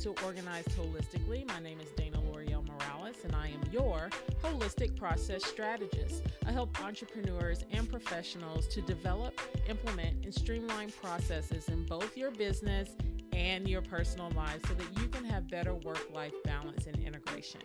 [0.00, 1.46] to Organized Holistically.
[1.46, 4.08] My name is Dana L'Oreal Morales, and I am your
[4.42, 6.22] holistic process strategist.
[6.46, 12.96] I help entrepreneurs and professionals to develop, implement, and streamline processes in both your business
[13.34, 17.60] and your personal lives so that you can have better work life balance and integration.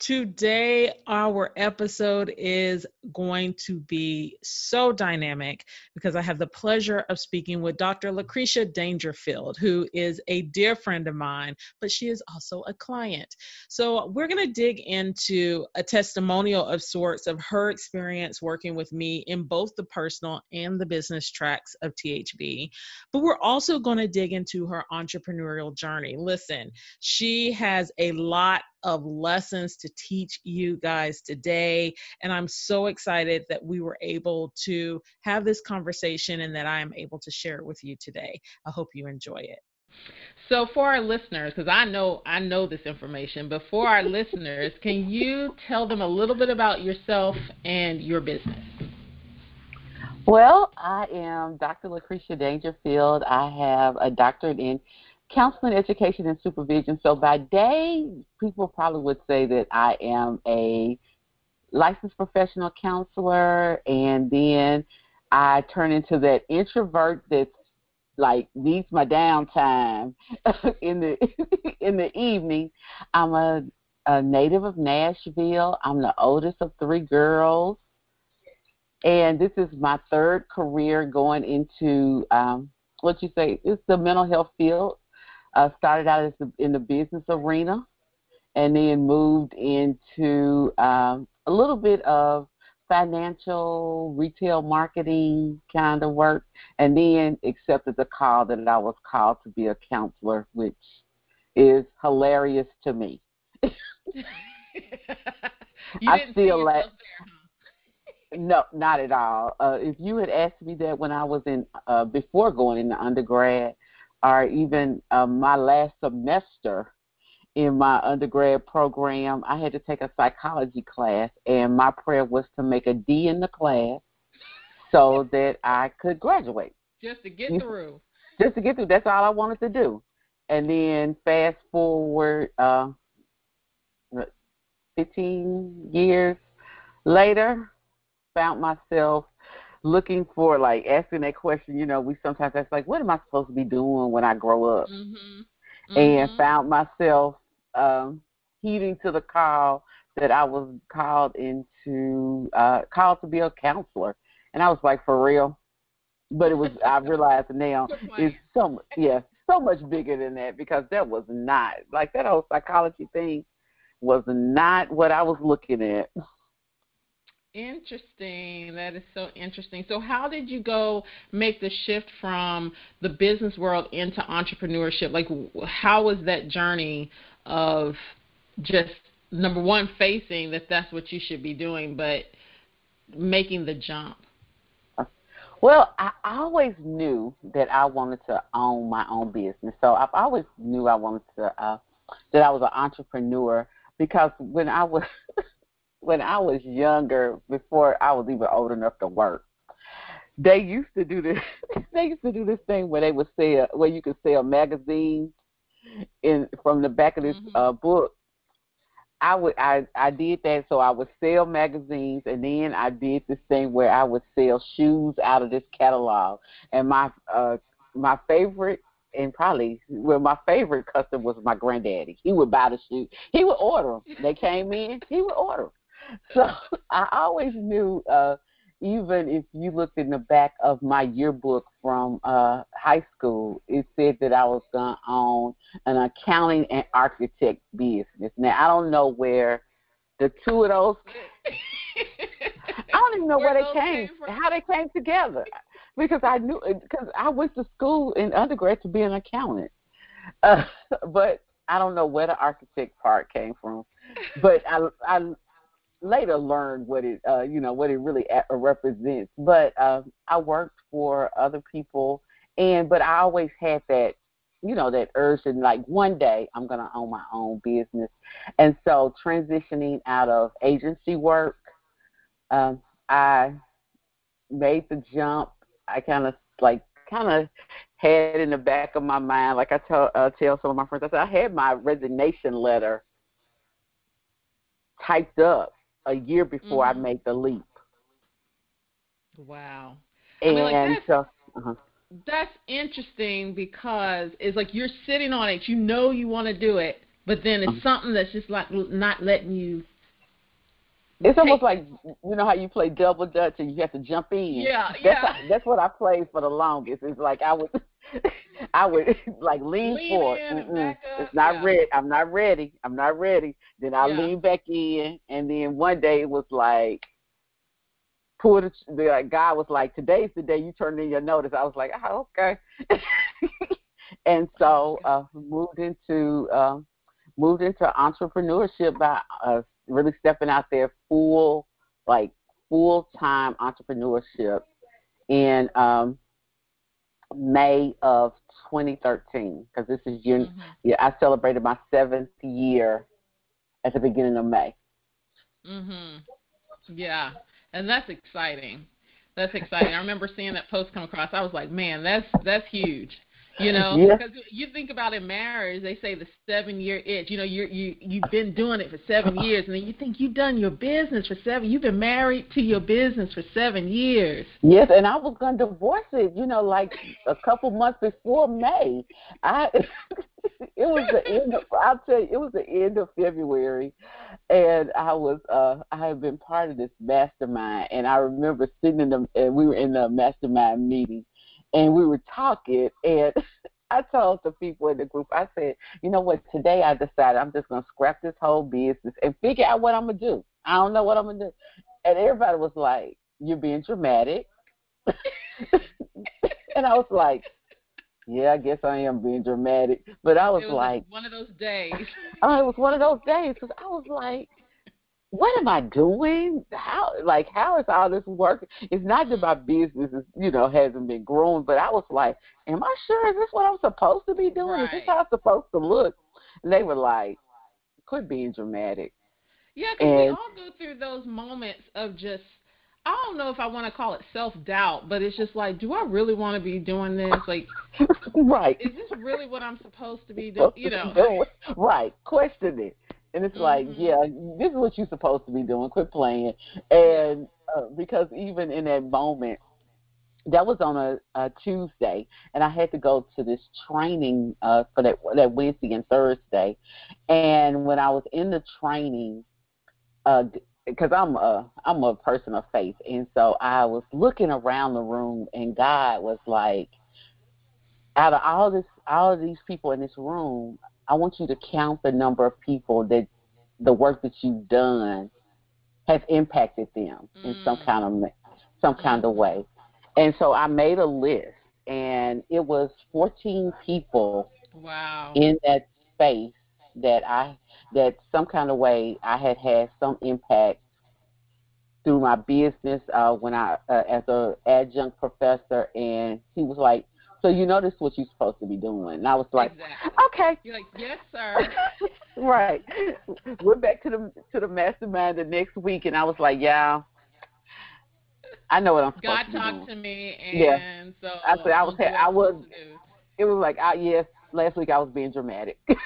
[0.00, 7.18] Today, our episode is going to be so dynamic because I have the pleasure of
[7.18, 8.12] speaking with Dr.
[8.12, 13.34] Lucretia Dangerfield, who is a dear friend of mine, but she is also a client.
[13.68, 18.92] So, we're going to dig into a testimonial of sorts of her experience working with
[18.92, 22.70] me in both the personal and the business tracks of THB.
[23.12, 26.14] But we're also going to dig into her entrepreneurial journey.
[26.16, 26.70] Listen,
[27.00, 31.94] she has a lot of lessons to teach you guys today.
[32.22, 36.80] And I'm so excited that we were able to have this conversation and that I
[36.80, 38.40] am able to share it with you today.
[38.66, 39.60] I hope you enjoy it.
[40.48, 44.72] So for our listeners, because I know I know this information, but for our listeners,
[44.82, 48.64] can you tell them a little bit about yourself and your business?
[50.26, 51.88] Well, I am Dr.
[51.88, 53.22] Lucretia Dangerfield.
[53.24, 54.78] I have a doctorate in
[55.32, 56.98] counseling, education, and supervision.
[57.02, 60.98] So by day, people probably would say that I am a
[61.72, 64.84] licensed professional counselor, and then
[65.30, 67.50] I turn into that introvert that's
[68.16, 70.14] like needs my downtime
[70.82, 71.16] in the
[71.80, 72.70] in the evening.
[73.14, 73.64] I'm a,
[74.06, 75.78] a native of Nashville.
[75.84, 77.78] I'm the oldest of three girls,
[79.04, 82.70] and this is my third career going into um,
[83.00, 83.60] what you say.
[83.64, 84.98] It's the mental health field.
[85.58, 87.84] Uh, started out as the, in the business arena,
[88.54, 92.46] and then moved into um, a little bit of
[92.88, 96.44] financial retail marketing kind of work,
[96.78, 100.76] and then accepted the call that I was called to be a counselor, which
[101.56, 103.20] is hilarious to me.
[106.06, 106.84] I feel like
[108.32, 109.56] no, not at all.
[109.58, 112.96] Uh, if you had asked me that when I was in uh, before going into
[112.96, 113.74] undergrad,
[114.22, 116.92] or even uh, my last semester
[117.54, 122.44] in my undergrad program, I had to take a psychology class, and my prayer was
[122.56, 124.00] to make a D in the class
[124.92, 126.74] so that I could graduate.
[127.02, 128.00] Just to get through.
[128.40, 128.86] Just to get through.
[128.86, 130.02] That's all I wanted to do.
[130.48, 132.90] And then fast forward uh,
[134.96, 136.36] 15 years
[137.04, 137.70] later,
[138.34, 139.26] found myself
[139.82, 141.78] looking for like asking that question.
[141.78, 144.34] You know, we sometimes ask like, what am I supposed to be doing when I
[144.34, 144.88] grow up?
[144.88, 145.40] Mm-hmm.
[145.92, 145.98] Mm-hmm.
[145.98, 147.36] And found myself
[147.74, 148.20] um,
[148.62, 149.84] heeding to the call
[150.16, 154.16] that I was called into, uh, called to be a counselor.
[154.52, 155.58] And I was like, for real.
[156.30, 160.56] But it was, I realized now it's so, much yeah, so much bigger than that
[160.56, 163.44] because that was not, like that whole psychology thing
[164.00, 166.10] was not what I was looking at.
[167.54, 168.74] Interesting.
[168.74, 169.84] That is so interesting.
[169.88, 175.10] So, how did you go make the shift from the business world into entrepreneurship?
[175.12, 175.28] Like,
[175.66, 177.10] how was that journey
[177.46, 177.94] of
[178.60, 178.92] just
[179.30, 182.24] number one, facing that that's what you should be doing, but
[183.16, 184.16] making the jump?
[185.60, 189.74] Well, I always knew that I wanted to own my own business.
[189.80, 191.78] So I've always knew I wanted to uh,
[192.32, 193.66] that I was an entrepreneur
[193.98, 195.02] because when I was
[196.00, 199.44] when I was younger, before I was even old enough to work,
[200.36, 201.38] they used to do this.
[201.92, 205.30] they used to do this thing where they would sell, where you could sell magazines
[206.22, 207.56] in from the back of this mm-hmm.
[207.56, 208.14] uh, book.
[209.20, 213.24] I would I I did that so I would sell magazines and then I did
[213.26, 216.38] this thing where I would sell shoes out of this catalog
[216.72, 217.56] and my uh
[217.96, 218.80] my favorite
[219.14, 222.16] and probably well my favorite customer was my granddaddy.
[222.22, 223.08] He would buy the shoes.
[223.32, 224.16] He would order them.
[224.22, 225.00] They came in.
[225.08, 225.72] He would order them.
[226.34, 226.50] So
[226.90, 228.36] I always knew, uh,
[228.80, 233.86] even if you looked in the back of my yearbook from uh, high school, it
[233.96, 235.54] said that I was going to own
[235.86, 238.32] an accounting and architect business.
[238.36, 239.62] Now, I don't know where
[240.18, 240.96] the two of those.
[242.92, 245.44] I don't even know where, where they came, came how they came together,
[245.96, 249.70] because I knew because I went to school in undergrad to be an accountant,
[250.42, 250.64] uh,
[251.08, 253.84] but I don't know where the architect part came from.
[254.40, 255.34] But I I
[256.00, 259.32] later learned what it uh you know what it really represents.
[259.38, 262.22] But uh, i worked for other people
[262.56, 264.14] and but i always had that
[264.62, 268.10] you know that urge and like one day i'm to own my own business.
[268.58, 271.56] And so transitioning out of agency work
[272.50, 273.52] um i
[274.50, 275.50] made the jump.
[275.86, 277.48] I kind of like kind of
[277.96, 280.86] had in the back of my mind, like I tell uh, tell some of my
[280.86, 283.04] friends, I said I had my resignation letter
[285.04, 285.72] typed up
[286.08, 286.98] a year before mm-hmm.
[286.98, 287.64] I made the leap.
[289.36, 289.96] Wow.
[290.42, 291.26] And I mean, like so.
[291.56, 291.74] Uh-huh.
[292.26, 295.68] That's interesting because it's like you're sitting on it.
[295.68, 297.80] You know you want to do it, but then it's uh-huh.
[297.82, 299.84] something that's just like not letting you
[301.20, 304.28] it's almost like you know how you play double dutch and you have to jump
[304.30, 304.54] in.
[304.54, 305.14] Yeah, that's yeah.
[305.14, 307.02] How, that's what I played for the longest.
[307.02, 307.70] It's like I would,
[308.74, 310.38] I would like lean, lean forward.
[311.18, 311.64] It's not yeah.
[311.64, 311.86] ready.
[311.92, 312.72] I'm not ready.
[312.84, 313.56] I'm not ready.
[313.78, 314.18] Then I yeah.
[314.18, 317.04] lean back in, and then one day it was like,
[318.40, 321.52] pull the, the like, guy was like, "Today's the day you turn in your notice."
[321.56, 322.58] I was like, "Oh, okay."
[324.26, 326.78] and so uh, moved into uh,
[327.36, 331.66] moved into entrepreneurship by uh, really stepping out there full,
[332.06, 332.30] like
[332.68, 334.62] full time entrepreneurship
[335.28, 336.18] and um,
[337.34, 338.32] May of
[338.70, 340.46] 2013 because this is June.
[340.46, 340.60] Mm-hmm.
[340.84, 343.06] Yeah, I celebrated my seventh year
[343.84, 344.74] at the beginning of May.
[345.66, 346.22] Mhm.
[346.88, 347.32] Yeah,
[347.72, 348.86] and that's exciting.
[349.36, 349.94] That's exciting.
[349.94, 351.30] I remember seeing that post come across.
[351.32, 353.18] I was like, man, that's that's huge.
[353.58, 354.16] You know, yeah.
[354.16, 357.30] because you think about in marriage, they say the seven year itch.
[357.30, 360.20] You know, you you you've been doing it for seven years, and then you think
[360.20, 361.70] you've done your business for seven.
[361.70, 364.46] You've been married to your business for seven years.
[364.62, 366.32] Yes, and I was gonna divorce it.
[366.36, 366.92] You know, like
[367.26, 369.04] a couple months before May.
[369.42, 369.68] I
[370.60, 371.54] it was the end.
[371.54, 373.92] Of, I'll tell you, it was the end of February,
[374.50, 379.00] and I was uh I had been part of this mastermind, and I remember sitting
[379.00, 381.24] in the and we were in the mastermind meeting
[381.74, 383.32] and we were talking and
[383.90, 387.38] I told the people in the group, I said, you know what, today I decided
[387.38, 390.44] I'm just gonna scrap this whole business and figure out what I'm gonna do.
[390.64, 391.52] I don't know what I'm gonna do.
[392.04, 394.46] And everybody was like, You're being dramatic
[396.76, 397.44] and I was like,
[398.26, 400.04] Yeah, I guess I am being dramatic.
[400.22, 401.94] But I was, was like one of those days.
[402.42, 404.48] Oh, it was one of those days because I was like
[405.30, 406.64] what am I doing?
[406.72, 408.68] How like how is all this working?
[408.90, 412.36] It's not that my business is you know hasn't been growing, but I was like,
[412.66, 414.68] am I sure is this what I'm supposed to be doing?
[414.68, 414.84] Right.
[414.84, 416.16] Is this how it's supposed to look?
[416.62, 417.36] And they were like,
[418.06, 419.12] quit being dramatic.
[419.74, 422.42] Yeah, because we all go through those moments of just
[423.04, 425.78] I don't know if I want to call it self doubt, but it's just like,
[425.78, 427.34] do I really want to be doing this?
[427.46, 427.66] Like,
[428.34, 428.76] right?
[428.80, 430.72] Is this really what I'm supposed to be doing?
[430.74, 431.44] You know,
[431.76, 432.14] right?
[432.24, 432.96] Question it.
[433.34, 433.62] And it's mm-hmm.
[433.62, 434.22] like, yeah,
[434.58, 435.90] this is what you're supposed to be doing.
[435.90, 436.54] Quit playing.
[436.90, 437.46] And
[437.76, 439.58] uh, because even in that moment,
[440.46, 444.84] that was on a, a Tuesday, and I had to go to this training uh,
[444.94, 446.76] for that that Wednesday and Thursday.
[447.28, 449.44] And when I was in the training,
[450.24, 454.94] because uh, I'm a I'm a person of faith, and so I was looking around
[454.94, 456.88] the room, and God was like,
[458.16, 460.78] out of all this all of these people in this room,
[461.08, 463.26] I want you to count the number of people that
[463.80, 465.30] the work that you've done
[466.06, 467.44] has impacted them mm.
[467.44, 468.30] in some kind of
[468.80, 469.64] some kind of way.
[470.16, 471.46] And so I made a list,
[471.86, 475.32] and it was 14 people wow.
[475.36, 476.52] in that space
[476.96, 477.56] that I
[477.94, 480.80] that some kind of way I had had some impact
[482.04, 487.06] through my business uh, when I uh, as a adjunct professor, and he was like,
[487.42, 489.14] so you know this is what you're supposed to be doing.
[489.14, 490.10] And I was like, exactly.
[490.26, 490.58] okay.
[490.64, 491.68] You're like, yes, sir.
[492.36, 492.84] right.
[493.62, 497.02] Went back to the to the mastermind the next week, and I was like, yeah,
[498.70, 499.62] I know what I'm supposed God to be doing.
[499.62, 501.04] Talked to me, and yeah.
[501.20, 502.54] so I said I was I, I was.
[503.38, 505.78] It was like, I, yes, last week I was being dramatic.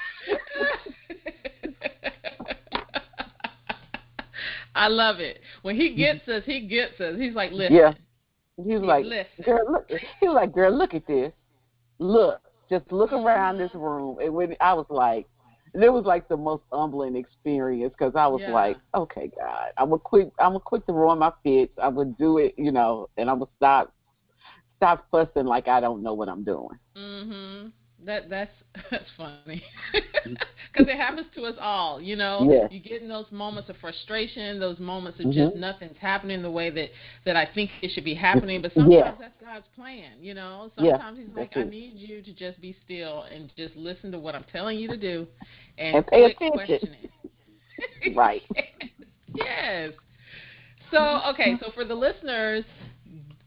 [4.75, 5.41] I love it.
[5.61, 6.31] When he gets mm-hmm.
[6.31, 7.15] us, he gets us.
[7.17, 7.75] He's like, listen.
[7.75, 7.93] Yeah.
[8.57, 9.43] He was like, listen.
[9.43, 9.89] girl, look.
[10.19, 11.33] He was like, girl, look at this.
[11.99, 14.17] Look, just look around this room.
[14.21, 15.27] And when I was like,
[15.73, 18.51] and it was like the most humbling experience because I was yeah.
[18.51, 20.31] like, okay, God, I'm gonna quit.
[20.39, 21.73] I'm gonna quit to ruin my fits.
[21.81, 23.91] I'm gonna do it, you know, and I'm gonna stop,
[24.77, 26.77] stop fussing like I don't know what I'm doing.
[26.95, 27.71] Mhm.
[28.05, 28.51] That that's
[28.91, 29.63] that's funny
[30.23, 32.01] because it happens to us all.
[32.01, 32.67] You know, yeah.
[32.71, 35.49] you get in those moments of frustration, those moments of mm-hmm.
[35.49, 36.89] just nothing's happening the way that
[37.25, 38.61] that I think it should be happening.
[38.61, 39.13] But sometimes yeah.
[39.19, 40.11] that's God's plan.
[40.19, 40.93] You know, yeah.
[40.93, 44.19] sometimes He's like, that's I need you to just be still and just listen to
[44.19, 45.27] what I'm telling you to do,
[45.77, 46.51] and, and pay attention.
[46.51, 47.09] questioning.
[48.15, 48.41] right.
[49.33, 49.91] yes.
[50.91, 52.65] So okay, so for the listeners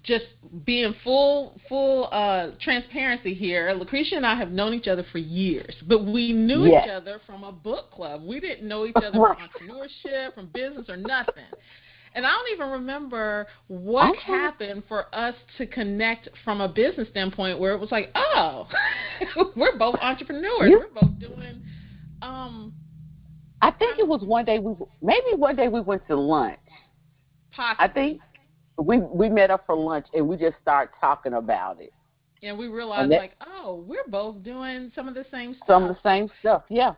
[0.06, 0.24] just
[0.64, 5.74] being full full uh transparency here lucretia and i have known each other for years
[5.86, 6.84] but we knew yes.
[6.84, 10.86] each other from a book club we didn't know each other from entrepreneurship from business
[10.88, 11.44] or nothing
[12.16, 14.20] And I don't even remember what okay.
[14.22, 18.66] happened for us to connect from a business standpoint where it was like, oh,
[19.54, 20.70] we're both entrepreneurs.
[20.70, 21.62] We're both doing.
[22.22, 22.72] Um,
[23.60, 26.58] I think it was one day we maybe one day we went to lunch.
[27.54, 27.84] Possibly.
[27.84, 28.20] I think
[28.78, 31.92] we we met up for lunch and we just started talking about it.
[32.42, 35.66] And we realized that, like, oh, we're both doing some of the same stuff.
[35.66, 36.92] Some of the same stuff, yeah.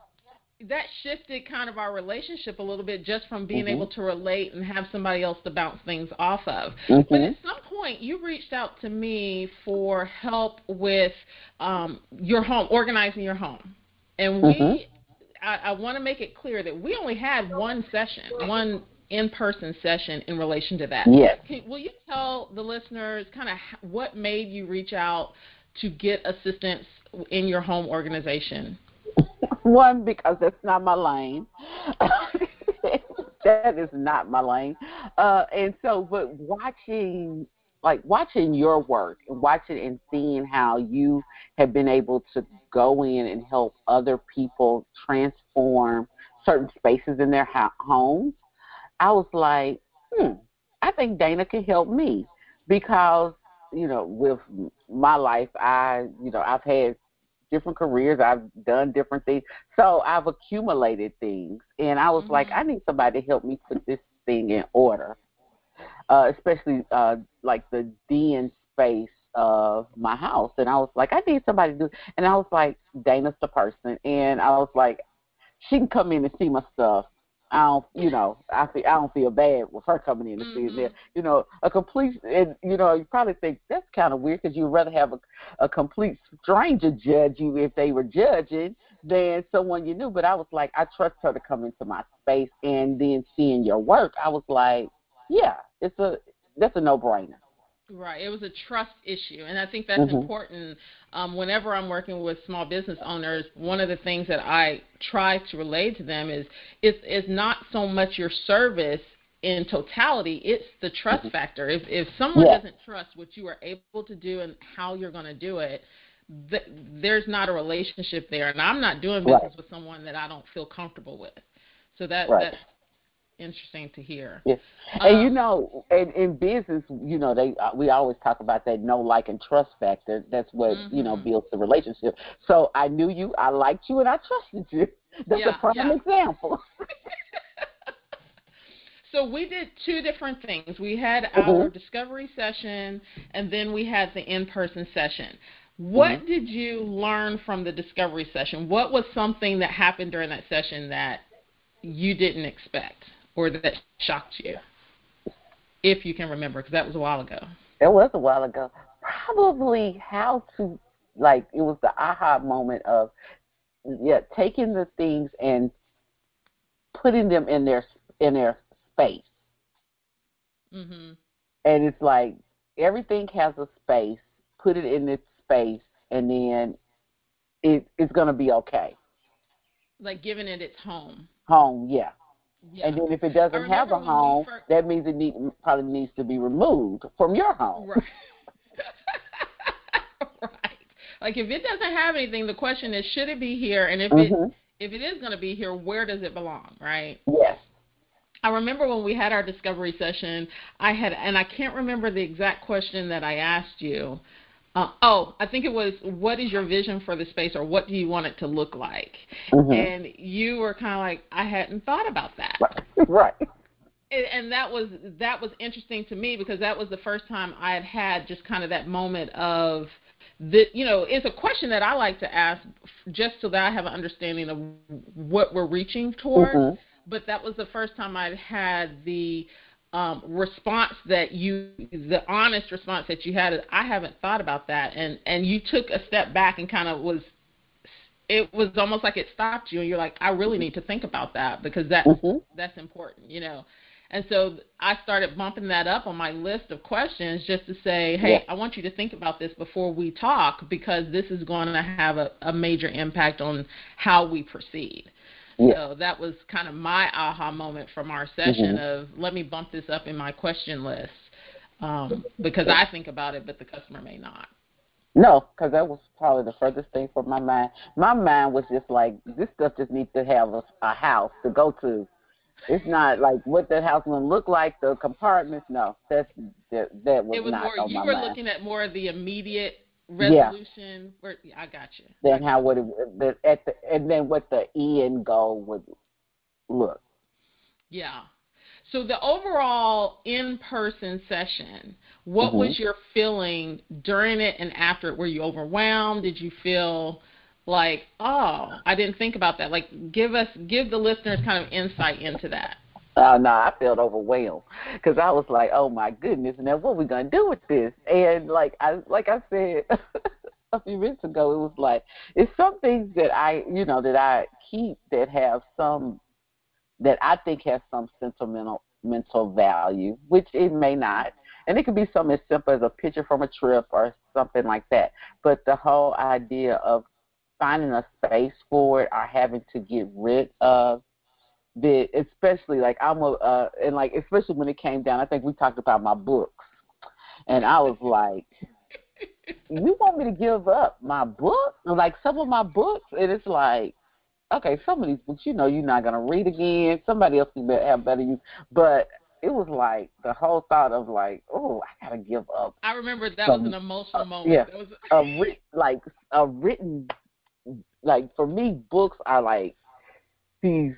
[0.69, 3.77] That shifted kind of our relationship a little bit just from being mm-hmm.
[3.77, 6.73] able to relate and have somebody else to bounce things off of.
[6.89, 7.03] Mm-hmm.
[7.09, 11.13] But at some point, you reached out to me for help with
[11.61, 13.77] um, your home, organizing your home.
[14.19, 15.47] And we, mm-hmm.
[15.47, 19.75] I, I want to make it clear that we only had one session, one in-person
[19.83, 21.07] session in relation to that.
[21.11, 21.39] Yes.
[21.47, 23.57] Can, will you tell the listeners kind of
[23.91, 25.33] what made you reach out
[25.81, 26.85] to get assistance
[27.31, 28.79] in your home organization?
[29.63, 31.47] One, because that's not my lane.
[33.45, 34.77] that is not my lane.
[35.17, 37.47] Uh, and so, but watching,
[37.83, 41.23] like watching your work and watching and seeing how you
[41.57, 46.07] have been able to go in and help other people transform
[46.45, 48.35] certain spaces in their ha- homes
[49.01, 49.81] I was like,
[50.13, 50.33] hmm,
[50.83, 52.27] I think Dana can help me
[52.67, 53.33] because,
[53.73, 54.39] you know, with
[54.91, 56.97] my life, I, you know, I've had
[57.51, 59.43] different careers, I've done different things.
[59.77, 61.61] So I've accumulated things.
[61.79, 62.33] And I was mm-hmm.
[62.33, 65.17] like, I need somebody to help me put this thing in order,
[66.09, 70.53] uh, especially uh, like the den space of my house.
[70.59, 73.49] And I was like, I need somebody to do And I was like, Dana's the
[73.49, 73.99] person.
[74.05, 75.01] And I was like,
[75.69, 77.07] she can come in and see my stuff
[77.51, 80.57] I don't, you know, I feel I don't feel bad with her coming in and
[80.57, 80.77] mm-hmm.
[80.77, 80.91] there.
[81.15, 84.57] You know, a complete, and you know, you probably think that's kind of weird because
[84.57, 85.21] you'd rather have a,
[85.59, 90.11] a complete stranger judge you if they were judging than someone you knew.
[90.11, 93.65] But I was like, I trust her to come into my space, and then seeing
[93.65, 94.89] your work, I was like,
[95.31, 96.19] yeah, it's a
[96.57, 97.39] that's a no brainer.
[97.91, 98.23] Right.
[98.23, 99.45] It was a trust issue.
[99.47, 100.17] And I think that's mm-hmm.
[100.17, 100.79] important.
[101.13, 105.39] Um, whenever I'm working with small business owners, one of the things that I try
[105.51, 106.47] to relate to them is
[106.83, 109.01] it's, it's not so much your service
[109.43, 111.29] in totality, it's the trust mm-hmm.
[111.31, 111.69] factor.
[111.69, 112.59] If, if someone yeah.
[112.59, 115.83] doesn't trust what you are able to do and how you're going to do it,
[116.51, 116.67] th-
[117.01, 118.51] there's not a relationship there.
[118.51, 119.57] And I'm not doing business right.
[119.57, 121.33] with someone that I don't feel comfortable with.
[121.97, 122.53] So that, right.
[122.53, 122.57] that's
[123.39, 124.43] interesting to hear.
[124.45, 124.61] Yes,
[124.93, 128.65] and um, you know, in, in business, you know, they uh, we always talk about
[128.67, 130.25] that no like and trust factor.
[130.31, 130.97] That's what mm-hmm.
[130.97, 131.31] you know mm-hmm.
[131.31, 132.15] builds the relationship.
[132.47, 134.87] So I knew you, I liked you, and I trusted you.
[135.27, 135.95] That's yeah, a prime yeah.
[135.95, 136.61] example.
[139.13, 140.79] so we did two different things.
[140.79, 141.51] We had mm-hmm.
[141.51, 143.01] our discovery session,
[143.33, 145.37] and then we had the in-person session.
[145.79, 146.27] What mm-hmm.
[146.27, 148.69] did you learn from the discovery session?
[148.69, 151.21] What was something that happened during that session that
[151.83, 153.05] you didn't expect?
[153.39, 154.57] Or that shocked you,
[155.85, 157.39] if you can remember, because that was a while ago.
[157.81, 158.69] It was a while ago.
[159.01, 160.77] Probably how to
[161.17, 163.11] like it was the aha moment of
[164.03, 165.71] yeah taking the things and
[167.01, 167.85] putting them in their
[168.19, 168.59] in their
[168.93, 169.23] space.
[170.75, 171.13] Mm-hmm.
[171.65, 172.35] And it's like
[172.77, 174.19] everything has a space.
[174.61, 175.81] Put it in its space,
[176.11, 176.77] and then
[177.63, 178.97] it, it's going to be okay.
[180.01, 181.29] Like giving it its home.
[181.47, 182.11] Home, yeah.
[182.73, 182.89] Yeah.
[182.89, 184.65] And then if it doesn't have a home, first...
[184.69, 187.91] that means it need, probably needs to be removed from your home.
[187.91, 188.01] Right.
[190.43, 190.51] right.
[191.21, 193.87] Like if it doesn't have anything, the question is, should it be here?
[193.87, 194.45] And if mm-hmm.
[194.45, 196.77] it if it is going to be here, where does it belong?
[196.81, 197.21] Right.
[197.27, 197.59] Yes.
[198.43, 200.47] I remember when we had our discovery session,
[200.79, 204.21] I had, and I can't remember the exact question that I asked you,
[204.79, 207.89] uh, oh, I think it was, what is your vision for the space, or what
[207.89, 209.17] do you want it to look like?
[209.53, 209.73] Mm-hmm.
[209.73, 212.59] And you were kind of like, I hadn't thought about that.
[213.07, 213.35] Right.
[214.11, 214.89] And, and that was
[215.21, 218.45] that was interesting to me because that was the first time I had had just
[218.45, 219.87] kind of that moment of
[220.41, 222.61] the you know it's a question that I like to ask
[223.13, 224.59] just so that I have an understanding of
[225.15, 226.57] what we're reaching toward.
[226.57, 226.75] Mm-hmm.
[227.07, 229.47] But that was the first time I'd had the
[229.93, 234.95] um, response that you, the honest response that you had, I haven't thought about that,
[234.95, 237.23] and and you took a step back and kind of was,
[238.29, 241.05] it was almost like it stopped you, and you're like, I really need to think
[241.05, 242.39] about that because that's mm-hmm.
[242.57, 243.65] that's important, you know.
[244.11, 248.17] And so I started bumping that up on my list of questions just to say,
[248.17, 248.53] hey, yeah.
[248.53, 251.83] I want you to think about this before we talk because this is going to
[251.83, 253.67] have a, a major impact on
[253.97, 255.11] how we proceed.
[255.59, 255.89] Yeah.
[255.89, 259.03] So that was kind of my aha moment from our session mm-hmm.
[259.03, 261.11] of let me bump this up in my question list
[261.81, 264.49] um, because I think about it, but the customer may not.
[265.15, 267.71] No, because that was probably the furthest thing from my mind.
[267.97, 271.51] My mind was just like this stuff just needs to have a, a house to
[271.51, 272.07] go to.
[272.69, 275.67] it's not like what the house gonna look like, the compartments.
[275.69, 276.31] No, that's
[276.71, 277.81] that, that was, it was not more.
[277.81, 278.29] on You my were mind.
[278.29, 281.13] looking at more of the immediate resolution.
[281.21, 282.07] Where, I got you.
[282.23, 285.83] Then how would it the, at the and then what the end goal would
[286.69, 287.01] look.
[287.91, 288.23] Yeah.
[288.93, 292.57] So the overall in-person session, what Mhm.
[292.57, 295.19] was your feeling during it and after it?
[295.19, 296.23] Were you overwhelmed?
[296.23, 297.21] Did you feel
[297.67, 299.71] like, oh, I didn't think about that?
[299.71, 302.79] Like, give us, give the listeners kind of insight into that.
[303.19, 304.63] Oh no, I felt overwhelmed
[304.95, 307.93] because I was like, "Oh my goodness, now what are we gonna do with this?"
[308.07, 309.85] And like I, like I said
[310.73, 312.05] a few minutes ago, it was like
[312.37, 316.21] it's some things that I, you know, that I keep that have some
[317.01, 321.33] that I think has some sentimental mental value, which it may not,
[321.67, 324.65] and it could be something as simple as a picture from a trip or something
[324.65, 325.13] like that.
[325.43, 327.05] But the whole idea of
[327.59, 331.03] finding a space for it or having to get rid of
[331.83, 335.45] that especially like I'm a uh and like especially when it came down, I think
[335.45, 336.65] we talked about my books.
[337.47, 338.45] And I was like,
[339.71, 341.75] You want me to give up my book?
[341.85, 343.95] Like some of my books and it's like
[344.53, 347.01] okay, some of these books, you know, you're not gonna read again.
[347.07, 348.39] Somebody else can have better use.
[348.73, 349.09] But
[349.43, 353.31] it was like the whole thought of like, oh, I gotta give up I remember
[353.31, 354.53] that Some- was an emotional moment.
[354.53, 354.65] yeah.
[354.65, 356.01] That was, a writ like
[356.33, 357.09] a written
[358.03, 359.77] like for me books are like
[360.63, 360.95] these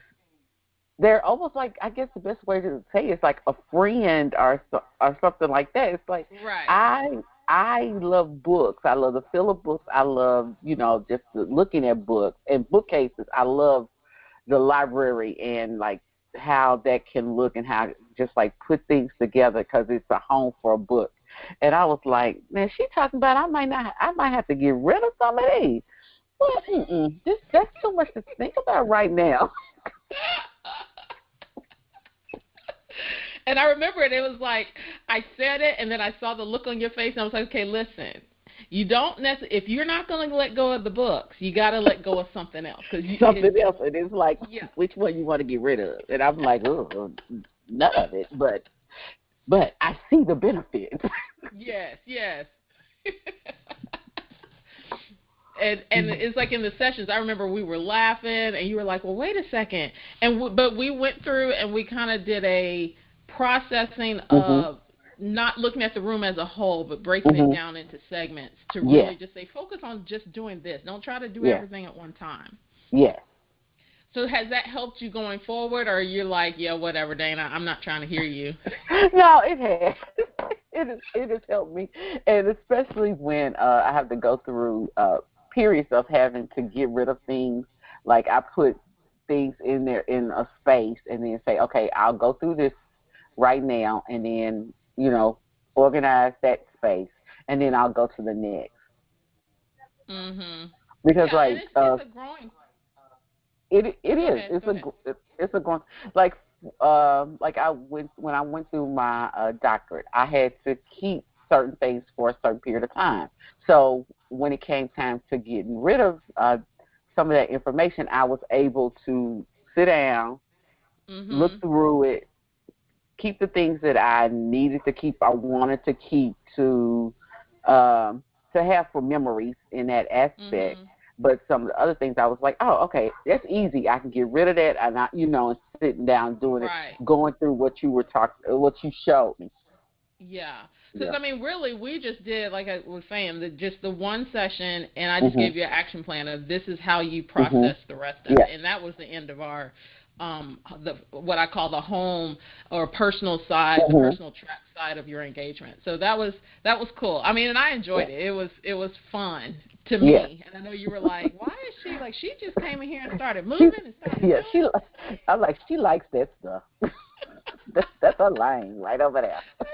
[1.01, 4.35] they're almost like I guess the best way to say it is like a friend
[4.39, 4.63] or
[5.01, 5.95] or something like that.
[5.95, 6.67] It's like right.
[6.69, 8.83] I I love books.
[8.85, 9.87] I love the feel of books.
[9.93, 13.27] I love you know just looking at books and bookcases.
[13.35, 13.89] I love
[14.47, 16.01] the library and like
[16.37, 20.53] how that can look and how just like put things together because it's a home
[20.61, 21.13] for a book.
[21.63, 24.55] And I was like, man, she talking about I might not, I might have to
[24.55, 25.83] get rid of some of these.
[26.39, 29.53] Well, this that's too much to think about right now.
[33.47, 34.13] and I remember it.
[34.13, 34.67] It was like
[35.09, 37.33] I said it, and then I saw the look on your face, and I was
[37.33, 38.23] like, okay, listen.
[38.69, 41.71] You don't necessarily, if you're not going to let go of the books, you got
[41.71, 42.83] to let go of something else.
[42.91, 44.69] Cause you, Something it- else, and it's like, Yeah.
[44.75, 45.95] which one you want to get rid of?
[46.11, 47.11] And I'm like, oh,
[47.69, 48.27] none of it.
[48.33, 48.69] But,
[49.49, 51.03] but I see the benefits.
[51.57, 52.45] Yes, yes.
[55.61, 57.09] and and it's like in the sessions.
[57.11, 59.93] I remember we were laughing, and you were like, "Well, wait a second.
[60.23, 62.95] And w- but we went through and we kind of did a
[63.29, 64.81] processing of
[65.19, 67.53] not looking at the room as a whole, but breaking Mhm.
[67.53, 69.03] it down into segments to Yeah.
[69.03, 70.81] really just say focus on just doing this.
[70.85, 71.57] Don't try to do Yeah.
[71.57, 72.57] everything at one time.
[72.93, 73.17] yeah
[74.13, 77.81] So has that helped you going forward, or you're like, yeah, whatever, Dana, I'm not
[77.83, 78.55] trying to hear you.
[79.13, 79.95] no, it has.
[80.73, 81.91] It has it has helped me,
[82.29, 85.19] and especially when uh, I have to go through uh,
[85.51, 87.67] periods of having to get rid of things.
[88.05, 88.77] Like I put
[89.29, 92.73] things in there in a space, and then say, okay, I'll go through this
[93.37, 95.39] right now, and then you know
[95.75, 97.11] organize that space,
[97.49, 98.73] and then I'll go to the next.
[100.09, 100.71] Mhm.
[101.05, 102.51] Because yeah, like it's, uh, it's a growing.
[103.71, 105.17] It it ahead, it's a ahead.
[105.39, 105.81] it's a going
[106.15, 106.35] like
[106.81, 111.25] um like I went when I went through my uh, doctorate, I had to keep
[111.51, 113.29] certain things for a certain period of time.
[113.67, 116.59] So when it came time to getting rid of uh,
[117.15, 120.41] some of that information, I was able to sit down,
[121.09, 121.31] Mhm.
[121.31, 122.29] look through it,
[123.19, 127.13] keep the things that I needed to keep, I wanted to keep to
[127.67, 128.23] um,
[128.55, 130.89] to have for memories in that aspect Mhm.
[131.19, 133.89] but some of the other things I was like, oh, okay, that's easy.
[133.89, 136.97] I can get rid of that, and I, you know, and sitting down doing Right.
[136.99, 139.51] it, going through what you were talking, what you showed me.
[140.21, 140.63] Yeah.
[140.93, 141.19] Because Yeah.
[141.19, 144.89] I mean, really, we just did like I was saying, the, just the one session,
[144.97, 145.39] and I just Mhm.
[145.39, 148.45] gave you an action plan of this is how you process the rest of Yeah.
[148.45, 149.73] it, and that was the end of our,
[150.21, 152.37] um, the what I call the home
[152.71, 153.95] or personal side, the Mhm.
[153.95, 155.79] personal track side of your engagement.
[155.85, 157.21] So that was that was cool.
[157.25, 158.15] I mean, and I enjoyed Yeah.
[158.15, 158.27] it.
[158.27, 159.57] It was it was fun
[159.87, 160.47] to me, Yeah.
[160.47, 163.03] and I know you were like, why is she like she just came in here
[163.03, 164.65] and started She, moving and started yeah, doing she.
[165.29, 166.63] I'm like, she likes that stuff.
[167.75, 169.43] that's that's her lane right over there.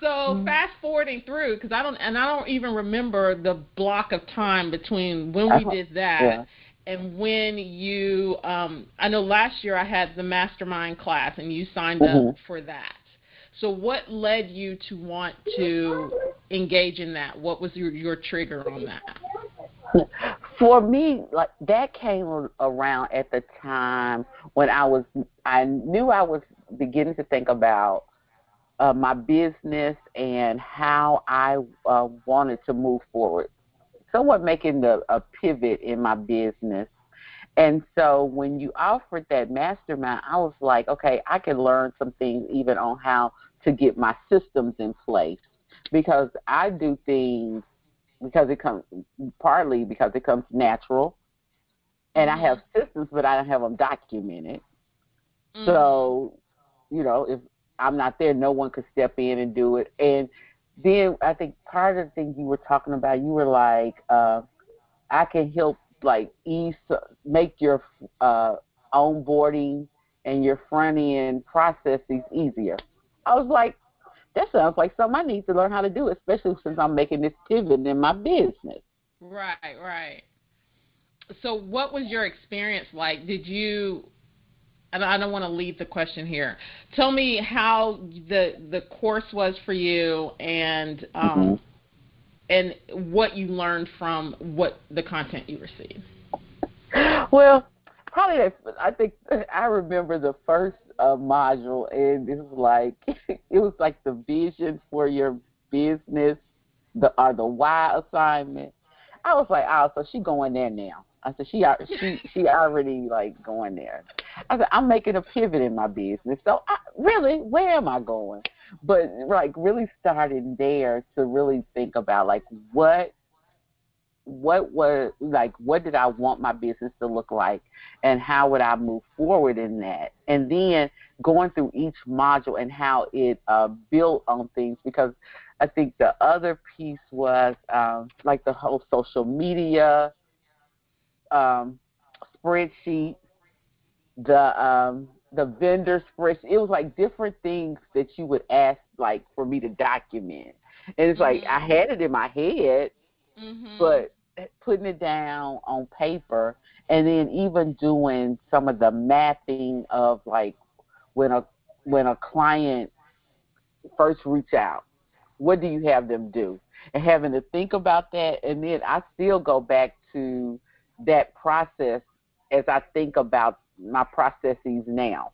[0.00, 0.44] So Mm-hmm.
[0.44, 4.70] fast forwarding through, because I don't, and I don't even remember the block of time
[4.70, 5.70] between when we Uh-huh.
[5.70, 6.44] did that Yeah.
[6.86, 8.36] and when you.
[8.44, 12.28] Um, I know last year I had the mastermind class, and you signed Mhm.
[12.28, 12.94] up for that.
[13.60, 16.12] So what led you to want to
[16.50, 17.38] engage in that?
[17.38, 19.18] What was your your trigger on that?
[20.58, 25.04] For me, like that came around at the time when I was,
[25.44, 26.42] I knew I was
[26.76, 28.04] beginning to think about
[28.80, 33.48] uh, my business and how I uh, wanted to move forward.
[34.12, 36.88] Somewhat making the a pivot in my business,
[37.58, 42.12] And so when you offered that mastermind, I was like, okay, I can learn some
[42.12, 43.32] things even on how
[43.64, 45.40] to get my systems in place
[45.90, 47.64] because I do things
[48.22, 48.84] because it comes
[49.40, 51.16] partly because it comes natural,
[52.14, 52.38] and mm-hmm.
[52.38, 54.60] I have systems, but I don't have them documented.
[55.56, 55.66] Mm-hmm.
[55.66, 56.38] So,
[56.90, 57.40] you know, if
[57.78, 59.92] I'm not there, no one could step in and do it.
[59.98, 60.28] And
[60.82, 64.42] then I think part of the thing you were talking about, you were like, uh,
[65.10, 66.74] I can help like ease,
[67.24, 67.82] make your
[68.20, 68.56] uh,
[68.92, 69.88] onboarding
[70.24, 72.76] and your front end processes easier.
[73.26, 73.76] I was like,
[74.34, 77.22] that sounds like something I need to learn how to do, especially since I'm making
[77.22, 78.82] this pivot in my business.
[79.20, 80.22] Right, right.
[81.42, 83.26] So, what was your experience like?
[83.26, 84.08] Did you?
[84.92, 86.56] I don't want to leave the question here.
[86.94, 91.54] Tell me how the the course was for you, and um, mm-hmm.
[92.48, 96.02] and what you learned from what the content you received.
[97.30, 97.66] Well,
[98.10, 99.12] probably I think
[99.54, 102.94] I remember the first uh, module, and it was like
[103.28, 105.36] it was like the vision for your
[105.70, 106.38] business,
[106.94, 108.72] the or the why assignment.
[109.24, 111.04] I was like, oh, so she going there now.
[111.22, 111.64] I said she
[111.98, 114.04] she she already like going there.
[114.50, 116.38] I said I'm making a pivot in my business.
[116.44, 118.42] So I, really, where am I going?
[118.82, 123.12] But like really starting there to really think about like what
[124.28, 127.62] what was like what did I want my business to look like
[128.02, 130.90] and how would I move forward in that and then
[131.22, 135.14] going through each module and how it uh, built on things because
[135.60, 140.12] I think the other piece was um, like the whole social media
[141.30, 141.78] um,
[142.44, 143.16] spreadsheet
[144.18, 149.22] the um, the vendor spreadsheet it was like different things that you would ask like
[149.34, 150.54] for me to document
[150.96, 151.40] and it's mm-hmm.
[151.40, 152.90] like I had it in my head
[153.40, 153.78] mm-hmm.
[153.78, 154.14] but
[154.60, 156.56] putting it down on paper
[156.88, 160.56] and then even doing some of the mapping of like
[161.14, 161.44] when a
[161.84, 162.90] when a client
[163.96, 164.84] first reach out
[165.38, 166.58] what do you have them do
[166.94, 170.58] and having to think about that and then i still go back to
[171.06, 172.02] that process
[172.50, 175.32] as i think about my processes now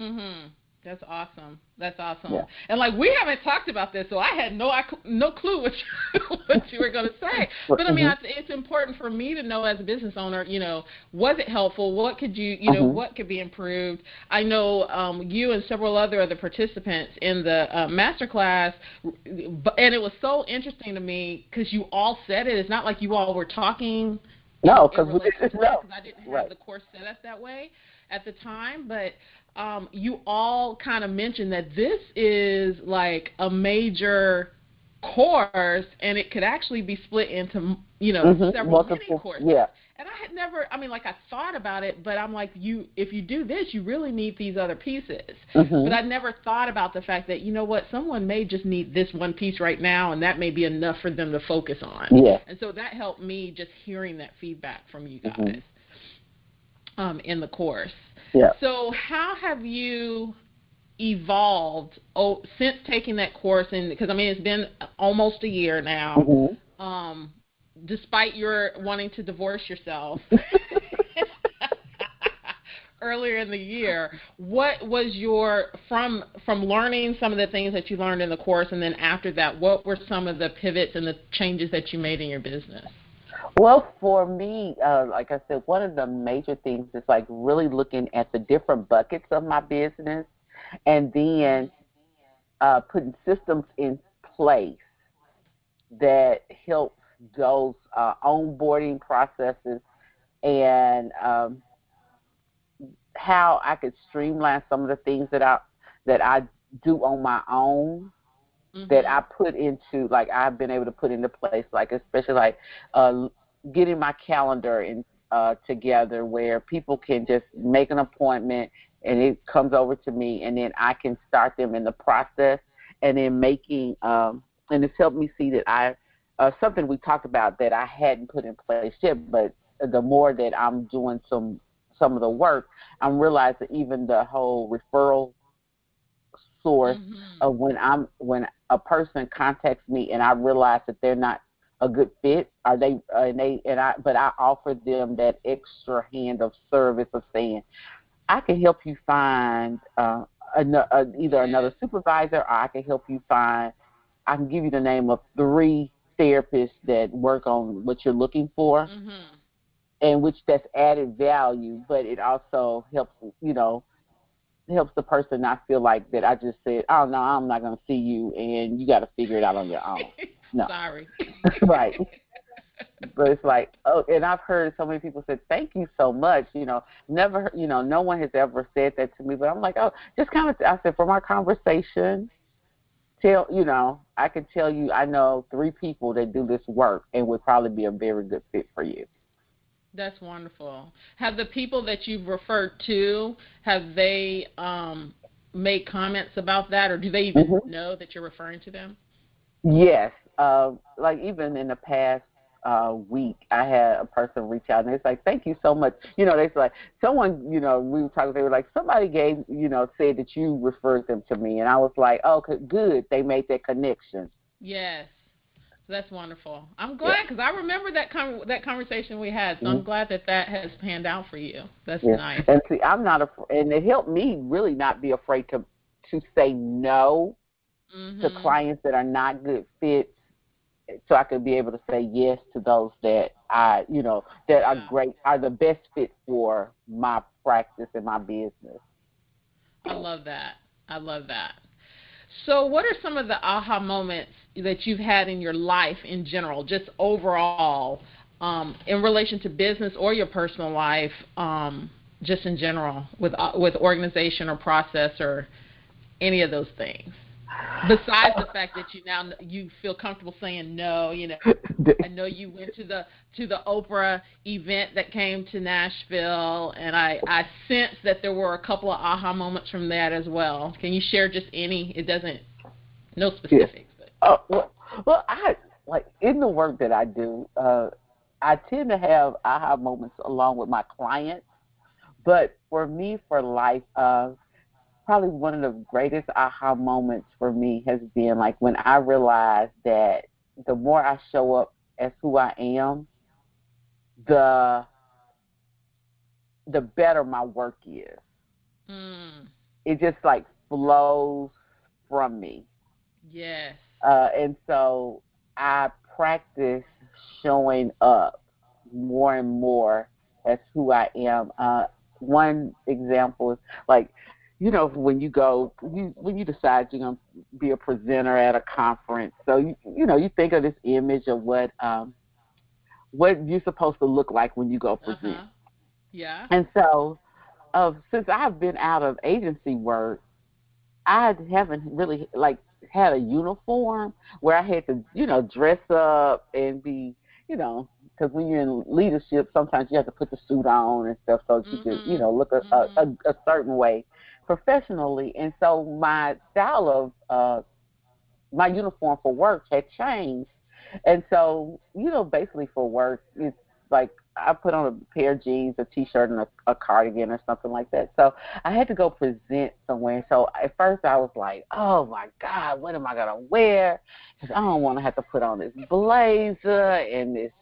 [0.00, 0.50] mhm
[0.88, 1.60] that's awesome.
[1.76, 2.32] That's awesome.
[2.32, 2.44] Yeah.
[2.68, 4.72] And like we haven't talked about this, so I had no
[5.04, 7.48] no clue what you, what you were going to say.
[7.68, 8.24] But I mean, mm-hmm.
[8.24, 10.44] it's important for me to know as a business owner.
[10.44, 11.94] You know, was it helpful?
[11.94, 12.94] What could you you know mm-hmm.
[12.94, 14.02] what could be improved?
[14.30, 18.72] I know um, you and several other other participants in the uh, master class,
[19.04, 22.56] and it was so interesting to me because you all said it.
[22.56, 24.18] It's not like you all were talking.
[24.64, 25.08] No, because
[25.54, 25.82] no.
[25.94, 26.48] I didn't have right.
[26.48, 27.70] the course set up that way
[28.10, 29.12] at the time, but
[29.60, 34.52] um, you all kind of mentioned that this is like a major
[35.02, 38.50] course, and it could actually be split into you know mm-hmm.
[38.52, 39.46] several Multiple, mini courses.
[39.46, 39.66] Yeah.
[40.00, 42.86] And I had never, I mean, like I thought about it, but I'm like, you,
[42.96, 45.34] if you do this, you really need these other pieces.
[45.56, 45.82] Mm-hmm.
[45.82, 48.94] But I never thought about the fact that you know what, someone may just need
[48.94, 52.06] this one piece right now, and that may be enough for them to focus on.
[52.12, 52.38] Yeah.
[52.46, 55.42] And so that helped me just hearing that feedback from you mm-hmm.
[55.42, 55.62] guys
[56.96, 57.00] mm-hmm.
[57.00, 57.90] um, in the course.
[58.32, 58.52] Yeah.
[58.60, 60.32] So how have you
[60.98, 63.66] evolved oh, since taking that course?
[63.72, 64.66] And because I mean, it's been
[64.98, 66.16] almost a year now.
[66.18, 66.82] Mm-hmm.
[66.82, 67.32] Um,
[67.84, 70.20] despite your wanting to divorce yourself.
[73.00, 77.88] earlier in the year what was your from from learning some of the things that
[77.88, 80.96] you learned in the course and then after that what were some of the pivots
[80.96, 82.84] and the changes that you made in your business
[83.58, 87.66] well, for me, uh, like I said, one of the major things is like really
[87.66, 90.26] looking at the different buckets of my business
[90.86, 91.70] and then
[92.60, 93.98] uh, putting systems in
[94.36, 94.76] place
[96.00, 96.96] that help
[97.36, 99.80] those uh, onboarding processes
[100.42, 101.62] and um,
[103.16, 105.58] how I could streamline some of the things that I
[106.06, 106.42] that I
[106.84, 108.12] do on my own
[108.74, 108.88] mm-hmm.
[108.88, 112.58] that I put into like I've been able to put into place like especially like
[112.94, 113.28] uh,
[113.72, 118.70] getting my calendar in uh, together where people can just make an appointment
[119.04, 122.58] and it comes over to me and then I can start them in the process
[123.02, 125.94] and then making um, and it's helped me see that I
[126.38, 130.32] uh, something we talked about that I hadn't put in place yet, but the more
[130.32, 131.60] that I'm doing some
[131.98, 132.68] some of the work,
[133.00, 135.32] I'm realizing even the whole referral
[136.62, 137.42] source mm-hmm.
[137.42, 141.40] of when I'm when a person contacts me and I realize that they're not
[141.80, 142.50] a good fit?
[142.64, 146.52] Are they uh, and they and I but I offer them that extra hand of
[146.70, 147.62] service of saying,
[148.28, 150.24] I can help you find uh,
[150.56, 153.72] an, uh, either another supervisor or I can help you find.
[154.26, 158.50] I can give you the name of three therapists that work on what you're looking
[158.54, 158.86] for.
[158.86, 159.34] Mm-hmm.
[160.00, 163.82] and which that's added value, but it also helps, you know,
[164.68, 167.76] helps the person not feel like that I just said, oh no, I'm not going
[167.76, 170.04] to see you, and you got to figure it out on your own.
[170.54, 171.06] No, sorry,
[171.66, 171.94] right.
[173.14, 176.46] But it's like, oh, and I've heard so many people say, "Thank you so much."
[176.52, 179.60] You know, never, you know, no one has ever said that to me, but I'm
[179.60, 180.56] like, oh, just kind of.
[180.64, 182.30] I said, from our conversation,
[183.20, 187.04] tell you know, I can tell you, I know three people that do this work
[187.14, 189.06] and would probably be a very good fit for you.
[189.94, 190.92] That's wonderful.
[191.16, 195.14] Have the people that you've referred to have they um,
[195.54, 197.70] made comments about that, or do they even mm-hmm.
[197.70, 198.96] know that you're referring to them?
[199.64, 202.22] Yes, uh, like even in the past
[202.64, 205.94] uh, week, I had a person reach out and it's like, "Thank you so much."
[206.16, 208.32] You know, they like someone, you know, we were talking.
[208.32, 211.68] They were like, somebody gave, you know, said that you referred them to me, and
[211.68, 214.30] I was like, "Oh, good." They made that connection.
[214.60, 215.06] Yes.
[215.88, 216.68] That's wonderful.
[216.76, 217.46] I'm glad because yeah.
[217.46, 219.58] I remember that con- that conversation we had.
[219.58, 219.78] So mm-hmm.
[219.78, 221.62] I'm glad that that has panned out for you.
[221.86, 222.16] That's yeah.
[222.16, 222.44] nice.
[222.46, 225.64] And see, I'm not afraid, and it helped me really not be afraid to
[226.10, 227.36] to say no
[227.96, 228.20] mm-hmm.
[228.20, 230.12] to clients that are not good fits,
[231.08, 234.62] so I could be able to say yes to those that I, you know, that
[234.62, 238.80] are great, are the best fit for my practice and my business.
[239.84, 240.54] I love that.
[240.88, 241.54] I love that.
[242.46, 246.24] So, what are some of the aha moments that you've had in your life in
[246.24, 248.02] general, just overall,
[248.40, 251.90] um, in relation to business or your personal life, um,
[252.22, 255.48] just in general, with uh, with organization or process or
[256.20, 257.12] any of those things?
[257.86, 261.36] Besides the fact that you now you feel comfortable saying no, you know,
[262.02, 266.96] I know you went to the to the Oprah event that came to Nashville, and
[266.96, 270.76] I I sense that there were a couple of aha moments from that as well.
[270.80, 271.92] Can you share just any?
[271.96, 272.40] It doesn't
[273.16, 273.92] no specifics.
[273.98, 274.10] But.
[274.22, 274.72] Oh well,
[275.06, 277.48] well, I like in the work that I do.
[277.56, 277.90] uh
[278.40, 281.46] I tend to have aha moments along with my clients,
[282.24, 284.30] but for me, for life, uh,
[285.08, 289.72] probably one of the greatest aha moments for me has been like when I realized
[289.86, 290.26] that
[290.66, 293.06] the more I show up as who I am,
[294.26, 294.84] the
[296.66, 298.18] the better my work is.
[298.90, 299.46] Mm.
[299.86, 301.48] It just like flows
[302.10, 302.66] from me.
[303.32, 303.76] Yes.
[304.06, 305.22] Uh, and so
[305.56, 306.84] I practice
[307.42, 308.42] showing up
[308.92, 310.10] more and more
[310.44, 311.50] as who I am.
[311.58, 311.84] Uh,
[312.18, 314.10] one example is like
[314.60, 317.16] you know, when you go, you when you decide you're gonna
[317.58, 321.28] be a presenter at a conference, so you you know you think of this image
[321.28, 322.12] of what um
[323.12, 325.36] what you're supposed to look like when you go present.
[325.36, 325.46] Uh-huh.
[326.12, 326.46] Yeah.
[326.50, 327.20] And so,
[327.74, 330.22] uh, since I've been out of agency work,
[331.06, 332.58] I haven't really like
[332.90, 337.14] had a uniform where I had to, you know, dress up and be,
[337.48, 341.06] you know, because when you're in leadership, sometimes you have to put the suit on
[341.06, 341.76] and stuff so mm-hmm.
[341.76, 342.98] you can, you know, look a, mm-hmm.
[342.98, 344.04] a, a, a certain way
[344.48, 347.62] professionally, and so my style of uh,
[348.50, 350.50] my uniform for work had changed,
[351.04, 353.56] and so you know, basically for work, it's
[353.90, 357.40] like I put on a pair of jeans, a t-shirt, and a, a cardigan or
[357.44, 358.12] something like that.
[358.16, 358.34] So
[358.64, 360.24] I had to go present somewhere.
[360.30, 364.00] So at first I was like, "Oh my God, what am I gonna wear?"
[364.40, 367.52] Because I don't want to have to put on this blazer and this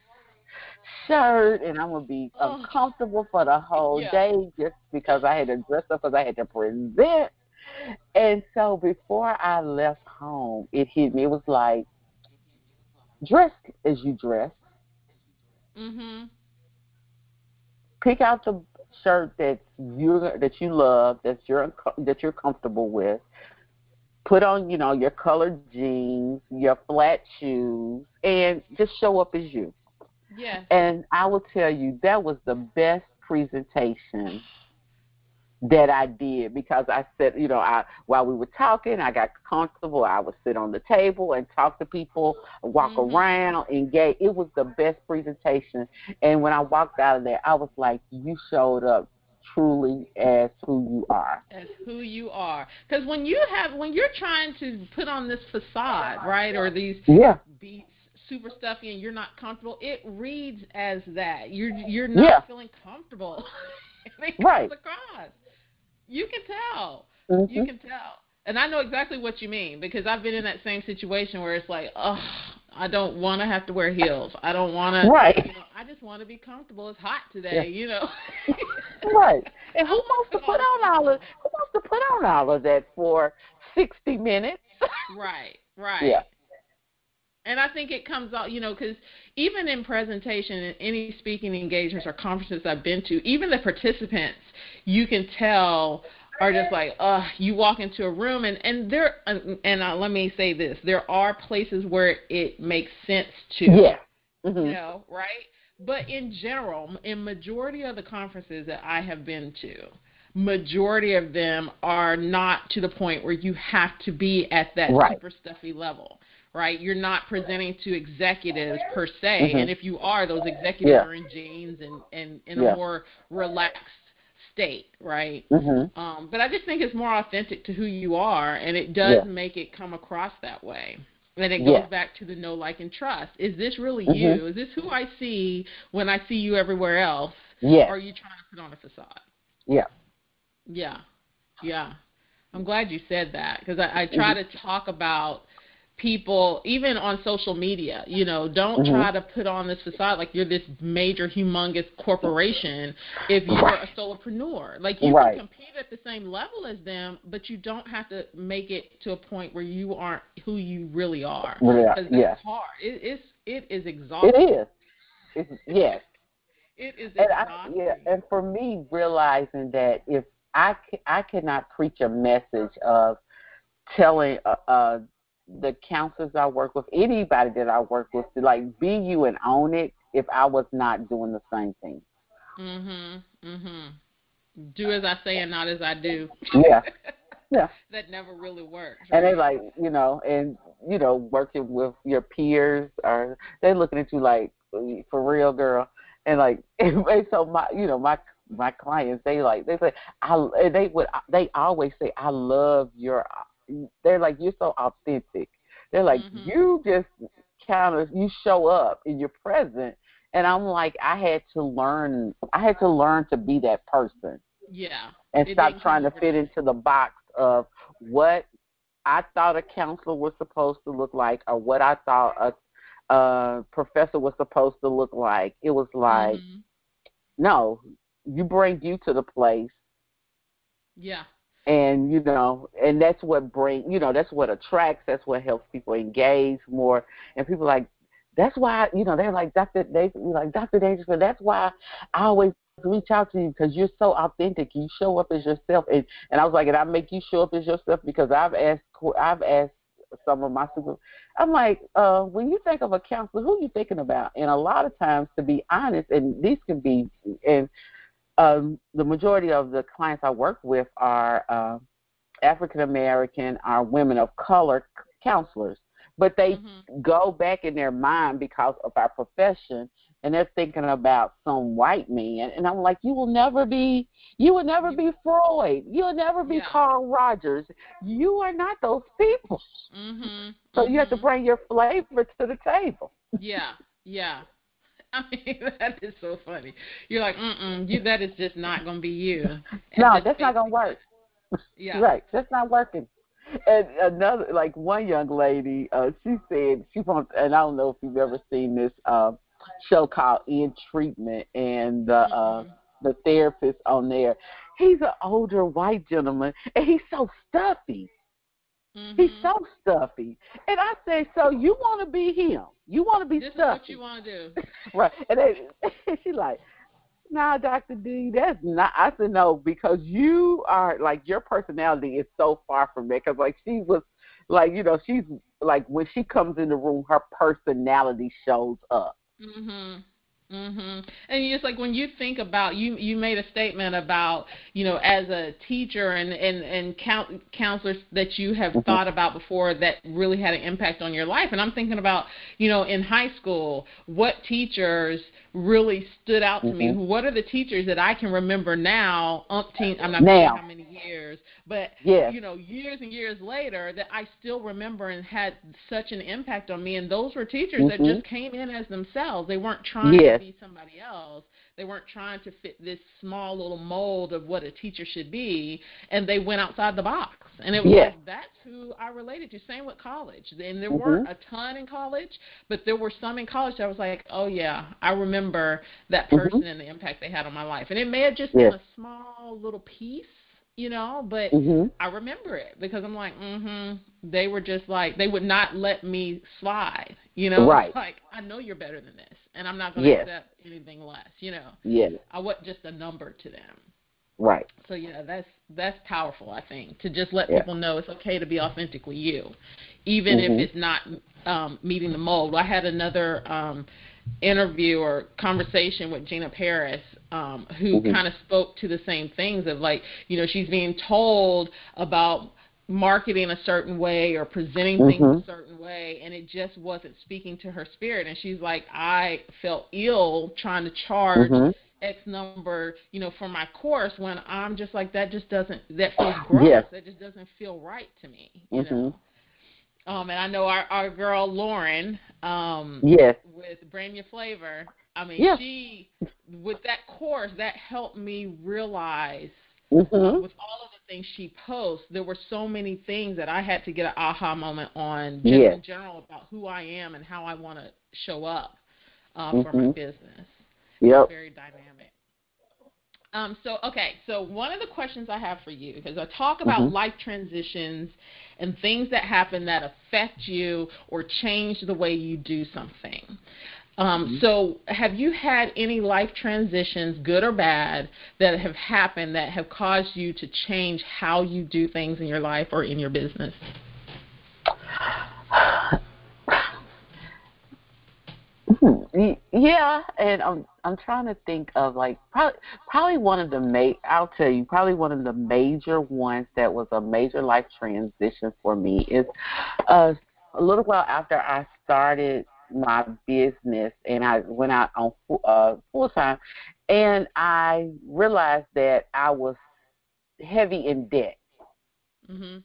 [1.06, 2.56] shirt and I'm gonna be oh.
[2.56, 4.10] uncomfortable for the whole yeah.
[4.10, 7.30] day just because I had to dress up because I had to present.
[8.14, 11.24] And so before I left home, it hit me.
[11.24, 11.84] It was like,
[13.24, 13.52] dress
[13.84, 14.50] as you dress.
[15.76, 16.30] Mhm.
[18.00, 18.62] Pick out the
[19.02, 23.20] shirt that you that you love, that you're that you're comfortable with.
[24.24, 29.52] Put on, you know, your colored jeans, your flat shoes, and just show up as
[29.52, 29.72] you.
[30.36, 30.64] Yes.
[30.70, 34.42] And I will tell you, that was the best presentation
[35.62, 39.30] that I did because I said, you know, I while we were talking, I got
[39.48, 40.04] comfortable.
[40.04, 43.14] I would sit on the table and talk to people, walk mm-hmm.
[43.14, 44.16] around, engage.
[44.20, 45.88] It was the best presentation.
[46.22, 49.10] And when I walked out of there, I was like, you showed up
[49.54, 51.42] truly as who you are.
[51.50, 52.66] As who you are.
[52.88, 56.96] Because when you have, when you're trying to put on this facade, right, or these
[57.06, 57.38] yeah.
[57.60, 57.90] beats
[58.28, 61.52] super stuffy and you're not comfortable, it reads as that.
[61.52, 62.40] You're you're not yeah.
[62.46, 63.44] feeling comfortable.
[64.22, 64.70] it right.
[64.70, 65.30] across.
[66.08, 66.40] You can
[66.74, 67.06] tell.
[67.30, 67.52] Mm-hmm.
[67.52, 68.20] You can tell.
[68.46, 71.56] And I know exactly what you mean because I've been in that same situation where
[71.56, 72.18] it's like, oh,
[72.72, 74.32] I don't want to have to wear heels.
[74.42, 75.10] I don't want to.
[75.10, 75.36] Right.
[75.36, 76.88] You know, I just want to be comfortable.
[76.88, 77.62] It's hot today, yeah.
[77.62, 78.08] you know.
[79.14, 79.42] right.
[79.78, 82.62] And who wants to put on all of who wants to put on all of
[82.62, 83.34] that for
[83.74, 84.62] sixty minutes?
[85.18, 85.58] right.
[85.76, 86.02] Right.
[86.02, 86.22] Yeah.
[87.46, 88.96] And I think it comes out, you know, because
[89.36, 94.38] even in presentation and any speaking engagements or conferences I've been to, even the participants,
[94.84, 96.04] you can tell
[96.40, 100.10] are just like, uh, you walk into a room and and there and uh, let
[100.10, 103.28] me say this, there are places where it makes sense
[103.58, 103.96] to, yeah,
[104.44, 104.58] mm-hmm.
[104.58, 105.46] you know, right?
[105.80, 109.74] But in general, in majority of the conferences that I have been to,
[110.34, 114.90] majority of them are not to the point where you have to be at that
[114.92, 115.16] right.
[115.16, 116.18] super stuffy level
[116.56, 116.80] right?
[116.80, 119.58] You're not presenting to executives per se, mm-hmm.
[119.58, 121.04] and if you are, those executives yeah.
[121.04, 122.72] are in jeans and and in yeah.
[122.72, 123.82] a more relaxed
[124.52, 125.44] state, right?
[125.50, 125.98] Mm-hmm.
[126.00, 129.18] Um, but I just think it's more authentic to who you are, and it does
[129.18, 129.30] yeah.
[129.30, 130.98] make it come across that way.
[131.38, 133.32] And it goes back to the know, like, and trust.
[133.38, 134.14] Is this really mm-hmm.
[134.14, 134.46] you?
[134.46, 137.34] Is this who I see when I see you everywhere else?
[137.60, 137.84] Yeah.
[137.88, 139.20] Or are you trying to put on a facade?
[139.66, 139.84] Yeah.
[140.66, 141.00] Yeah.
[141.62, 141.92] Yeah.
[142.54, 144.50] I'm glad you said that because I, I try mm-hmm.
[144.50, 145.42] to talk about
[145.98, 148.94] people even on social media you know don't mm-hmm.
[148.94, 152.94] try to put on this facade like you're this major humongous corporation
[153.30, 153.88] if you're right.
[153.88, 155.38] a solopreneur like you right.
[155.38, 159.00] can compete at the same level as them but you don't have to make it
[159.00, 162.34] to a point where you aren't who you really are yeah that's yeah.
[162.44, 164.66] hard it, it's it is exhausting it is
[165.34, 166.02] it's, yes
[166.76, 172.02] it is and I, yeah and for me realizing that if i i cannot preach
[172.02, 173.16] a message of
[173.96, 174.98] telling uh, uh
[175.48, 179.38] the counselors I work with, anybody that I work with, to like be you and
[179.44, 179.92] own it.
[180.12, 182.00] If I was not doing the same thing.
[182.58, 183.22] Mhm.
[183.42, 183.92] Mhm.
[184.74, 186.28] Do as I say and not as I do.
[186.54, 186.82] Yeah.
[187.50, 187.68] Yeah.
[187.92, 189.02] that never really works.
[189.08, 189.18] Right?
[189.18, 194.00] And they like, you know, and you know, working with your peers or they looking
[194.00, 194.50] at you like,
[195.10, 195.88] for real, girl.
[196.26, 198.18] And like, and so my, you know, my
[198.50, 203.24] my clients, they like, they say, I, they would, they always say, I love your
[204.04, 205.48] they're like you're so authentic.
[205.92, 206.48] They're like mm-hmm.
[206.48, 207.08] you just
[207.66, 209.94] kind of you show up and you're present.
[210.34, 212.34] And I'm like I had to learn.
[212.52, 214.40] I had to learn to be that person.
[214.70, 215.10] Yeah.
[215.34, 217.66] And it stop trying to fit into the box of
[218.00, 218.46] what
[219.04, 222.34] I thought a counselor was supposed to look like or what I thought
[223.10, 225.54] a, a professor was supposed to look like.
[225.62, 226.58] It was like, mm-hmm.
[227.38, 227.80] no,
[228.24, 229.70] you bring you to the place.
[230.96, 231.24] Yeah
[231.66, 235.64] and you know and that's what bring you know that's what attracts that's what helps
[235.72, 237.04] people engage more.
[237.36, 237.86] And people like
[238.36, 241.70] that's why you know they're like dr they like dr dangerfield that's why
[242.14, 242.52] i always
[242.84, 244.70] reach out to you because you're so authentic.
[244.74, 245.86] You show up as yourself.
[245.92, 248.54] And and i was like and i make you show up as yourself because i've
[248.54, 248.82] asked
[249.18, 249.72] i've asked
[250.24, 250.96] some of my super
[251.38, 254.30] i'm like uh when you think of a counselor who are you thinking about?
[254.36, 257.08] And a lot of times to be honest and these can be
[257.46, 257.68] and
[258.38, 261.78] um, the majority of the clients I work with are uh,
[262.42, 264.88] African American, are women of color
[265.22, 265.78] counselors,
[266.18, 267.00] but they mm-hmm.
[267.02, 269.88] go back in their mind because of our profession,
[270.22, 274.52] and they're thinking about some white man, and I'm like, you will never be, you
[274.54, 276.68] will never be Freud, you'll never be yeah.
[276.70, 277.66] Carl Rogers,
[278.02, 279.60] you are not those people.
[279.96, 280.50] Mm-hmm.
[280.74, 280.92] So mm-hmm.
[280.92, 283.10] you have to bring your flavor to the table.
[283.40, 283.72] Yeah,
[284.04, 284.42] yeah.
[285.32, 286.74] I mean, that is so funny.
[287.08, 289.44] You're like, mm mm, you that is just not gonna be you.
[289.72, 290.98] And no, that's not gonna work.
[291.76, 291.98] Yeah.
[292.00, 292.24] right.
[292.32, 293.06] That's not working.
[293.66, 297.90] And another like one young lady, uh, she said she wants and I don't know
[297.90, 299.32] if you've ever seen this uh,
[299.88, 302.70] show called In Treatment and the uh mm-hmm.
[303.02, 304.36] the therapist on there.
[304.78, 308.10] He's an older white gentleman and he's so stuffy.
[308.96, 309.20] Mm-hmm.
[309.20, 310.38] He's so stuffy.
[310.68, 312.62] And I say, so you want to be him?
[312.86, 313.78] You want to be this stuffy?
[313.78, 314.62] This is what you want to do.
[314.94, 315.12] right.
[315.28, 316.60] And then she's like,
[317.30, 317.96] nah, Dr.
[317.96, 318.92] D, that's not.
[318.96, 323.24] I said, no, because you are, like, your personality is so far from that.
[323.24, 324.02] Because, like, she was,
[324.48, 325.24] like, you know, she's,
[325.60, 329.16] like, when she comes in the room, her personality shows up.
[329.40, 330.04] Mhm.
[330.52, 331.04] Mhm.
[331.28, 334.96] And just like when you think about you you made a statement about, you know,
[334.98, 338.80] as a teacher and and and count, counselors that you have mm-hmm.
[338.80, 342.26] thought about before that really had an impact on your life and I'm thinking about,
[342.58, 345.20] you know, in high school, what teachers
[345.56, 346.78] really stood out to mm-hmm.
[346.78, 346.92] me.
[346.92, 350.50] What are the teachers that I can remember now, umpteen, I'm not now.
[350.50, 352.32] sure how many years, but yes.
[352.32, 355.54] you know, years and years later that I still remember and had
[355.90, 356.96] such an impact on me.
[356.96, 358.02] And those were teachers mm-hmm.
[358.02, 359.48] that just came in as themselves.
[359.48, 360.38] They weren't trying yes.
[360.40, 361.44] to be somebody else.
[361.76, 365.82] They weren't trying to fit this small little mold of what a teacher should be,
[366.10, 367.36] and they went outside the box.
[367.58, 368.14] And it was yes.
[368.14, 369.58] like that's who I related to.
[369.66, 370.52] Same with college.
[370.52, 370.98] And there mm-hmm.
[370.98, 372.30] weren't a ton in college,
[372.68, 376.26] but there were some in college that I was like, oh yeah, I remember that
[376.26, 376.36] mm-hmm.
[376.36, 376.68] person mm-hmm.
[376.68, 377.88] and the impact they had on my life.
[377.90, 378.72] And it may have just yes.
[378.72, 380.24] been a small little piece,
[380.76, 381.86] you know, but mm-hmm.
[381.98, 383.98] I remember it because I'm like, mhm.
[384.22, 387.94] They were just like they would not let me slide You know, right.
[387.94, 390.22] like I know you're better than this, and I'm not going to Yes.
[390.22, 391.28] accept anything less.
[391.40, 392.12] You know, Yes.
[392.30, 393.80] I wasn't just a number to them.
[394.38, 394.66] Right.
[394.88, 396.50] So yeah, that's that's powerful.
[396.50, 397.60] I think to just let Yeah.
[397.60, 399.50] people know it's okay to be authentically you,
[400.04, 400.50] even Mhm.
[400.50, 401.02] if it's not
[401.46, 402.54] um, meeting the mold.
[402.54, 403.86] I had another um,
[404.42, 407.00] interview or conversation with Gina Paris,
[407.32, 408.10] um, who Mhm.
[408.10, 412.52] kind of spoke to the same things of like, you know, she's being told about
[412.88, 415.32] marketing a certain way or presenting things Mhm.
[415.32, 419.42] a certain way and it just wasn't speaking to her spirit and she's like I
[419.60, 421.74] felt ill trying to charge Mhm.
[422.02, 426.12] X number, you know, for my course when I'm just like that just doesn't that
[426.16, 426.84] feels gross.
[426.92, 428.50] That just doesn't feel right to me.
[428.70, 428.84] You Mhm.
[428.84, 429.14] know.
[430.06, 433.36] Um and I know our, our girl Lauren, um Yes.
[433.44, 435.56] with Brand new Flavor, I mean Yeah.
[435.56, 436.10] she
[436.62, 439.50] with that course that helped me realize
[439.92, 440.40] Mhm.
[440.42, 443.84] with all of the things she posts, there were so many things that I had
[443.84, 445.74] to get an aha moment on just Yes.
[445.74, 448.76] in general about who I am and how I want to show up
[449.34, 449.94] uh, for my Mhm.
[449.94, 450.46] business
[451.00, 451.28] Yep.
[451.28, 452.12] very dynamic.
[453.32, 456.62] Um, so okay, so one of the questions I have for you, because I talk
[456.62, 456.92] about Mhm.
[456.92, 458.10] life transitions
[458.58, 463.36] and things that happen that affect you or change the way you do something.
[463.98, 464.40] Um, Mhm.
[464.40, 469.70] So, have you had any life transitions, good or bad, that have happened that have
[469.70, 473.54] caused you to change how you do things in your life or in your business?
[478.80, 483.60] Hmm, Yeah, and I'm I'm trying to think of like probably probably one of the
[483.60, 487.66] ma I'll tell you probably one of the major ones that was a major life
[487.78, 489.24] transition for me is
[489.88, 490.14] uh,
[490.54, 495.12] a little while after I started my business and I went out on
[495.44, 496.38] uh, full time,
[496.88, 499.56] and I realized that I was
[500.44, 501.38] heavy in debt
[502.28, 502.62] Mhm.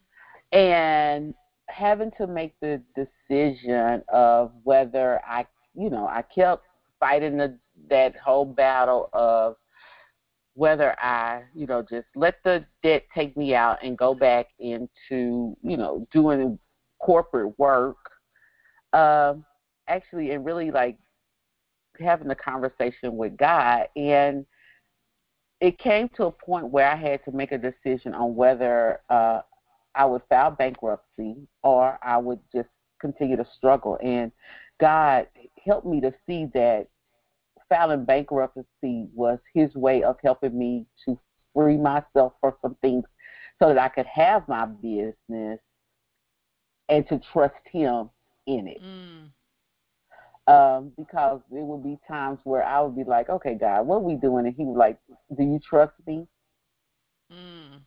[0.52, 1.34] and
[1.70, 6.66] having to make the decision of whether I, you know, I kept
[7.00, 7.58] fighting the,
[7.90, 9.56] that whole battle of
[10.56, 15.56] whether I, you know, just let the debt take me out and go back into,
[15.64, 16.60] you know, doing
[17.00, 17.98] corporate work.
[18.94, 19.46] Um,
[19.88, 20.98] actually, and really like
[22.00, 24.46] having a conversation with God and
[25.62, 29.42] it came to a point where I had to make a decision on whether uh,
[29.94, 32.70] I would file bankruptcy or I would just
[33.00, 34.00] continue to struggle.
[34.02, 34.32] And
[34.80, 35.28] God
[35.64, 36.88] helped me to see that
[37.70, 41.18] filing bankruptcy was His way of helping me to
[41.54, 43.06] free myself from some things
[43.62, 45.60] so that I could have my business
[46.90, 48.10] and to trust Him
[48.48, 49.30] in it Mm.
[50.48, 54.00] Um, because there would be times where I would be like, "Okay, God, what are
[54.00, 54.98] we doing?" And He was like,
[55.36, 56.28] "Do you trust me?
[57.32, 57.82] Mm.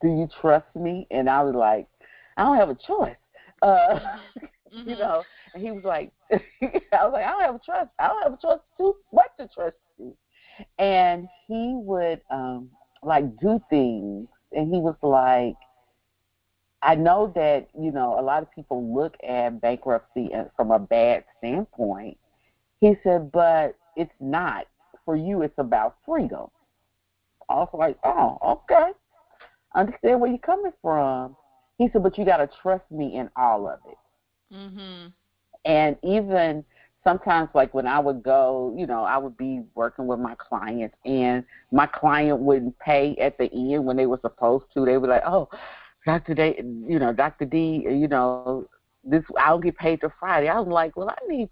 [0.00, 1.88] Do you trust me?" And I was like,
[2.36, 3.16] "I don't have a choice."
[3.62, 4.50] Uh, Mhm.
[4.86, 5.24] you know,
[5.54, 7.90] and He was like, "I was like, I don't have a trust.
[7.98, 10.16] I don't have a choice to what to trust you."
[10.78, 12.70] And He would um,
[13.02, 15.56] like do things, and He was like.
[16.84, 21.24] I know that you know a lot of people look at bankruptcy from a bad
[21.38, 22.18] standpoint.
[22.80, 24.66] He said, but it's not.
[25.04, 26.46] For you, it's about freedom.
[27.48, 28.92] I was like, oh, okay.
[29.74, 31.36] I understand where you're coming from.
[31.78, 34.54] He said, but you got to trust me in all of it.
[34.54, 35.12] Mhm.
[35.64, 36.64] And even
[37.02, 40.96] sometimes, like when I would go, you know, I would be working with my clients,
[41.04, 44.84] and my client wouldn't pay at the end when they were supposed to.
[44.84, 45.48] They were like, oh,
[46.06, 46.34] Dr.
[46.34, 47.46] D, you know, Dr.
[47.46, 48.66] D, you know,
[49.04, 50.48] this I don't get paid till Friday.
[50.48, 51.48] I was like, well, I need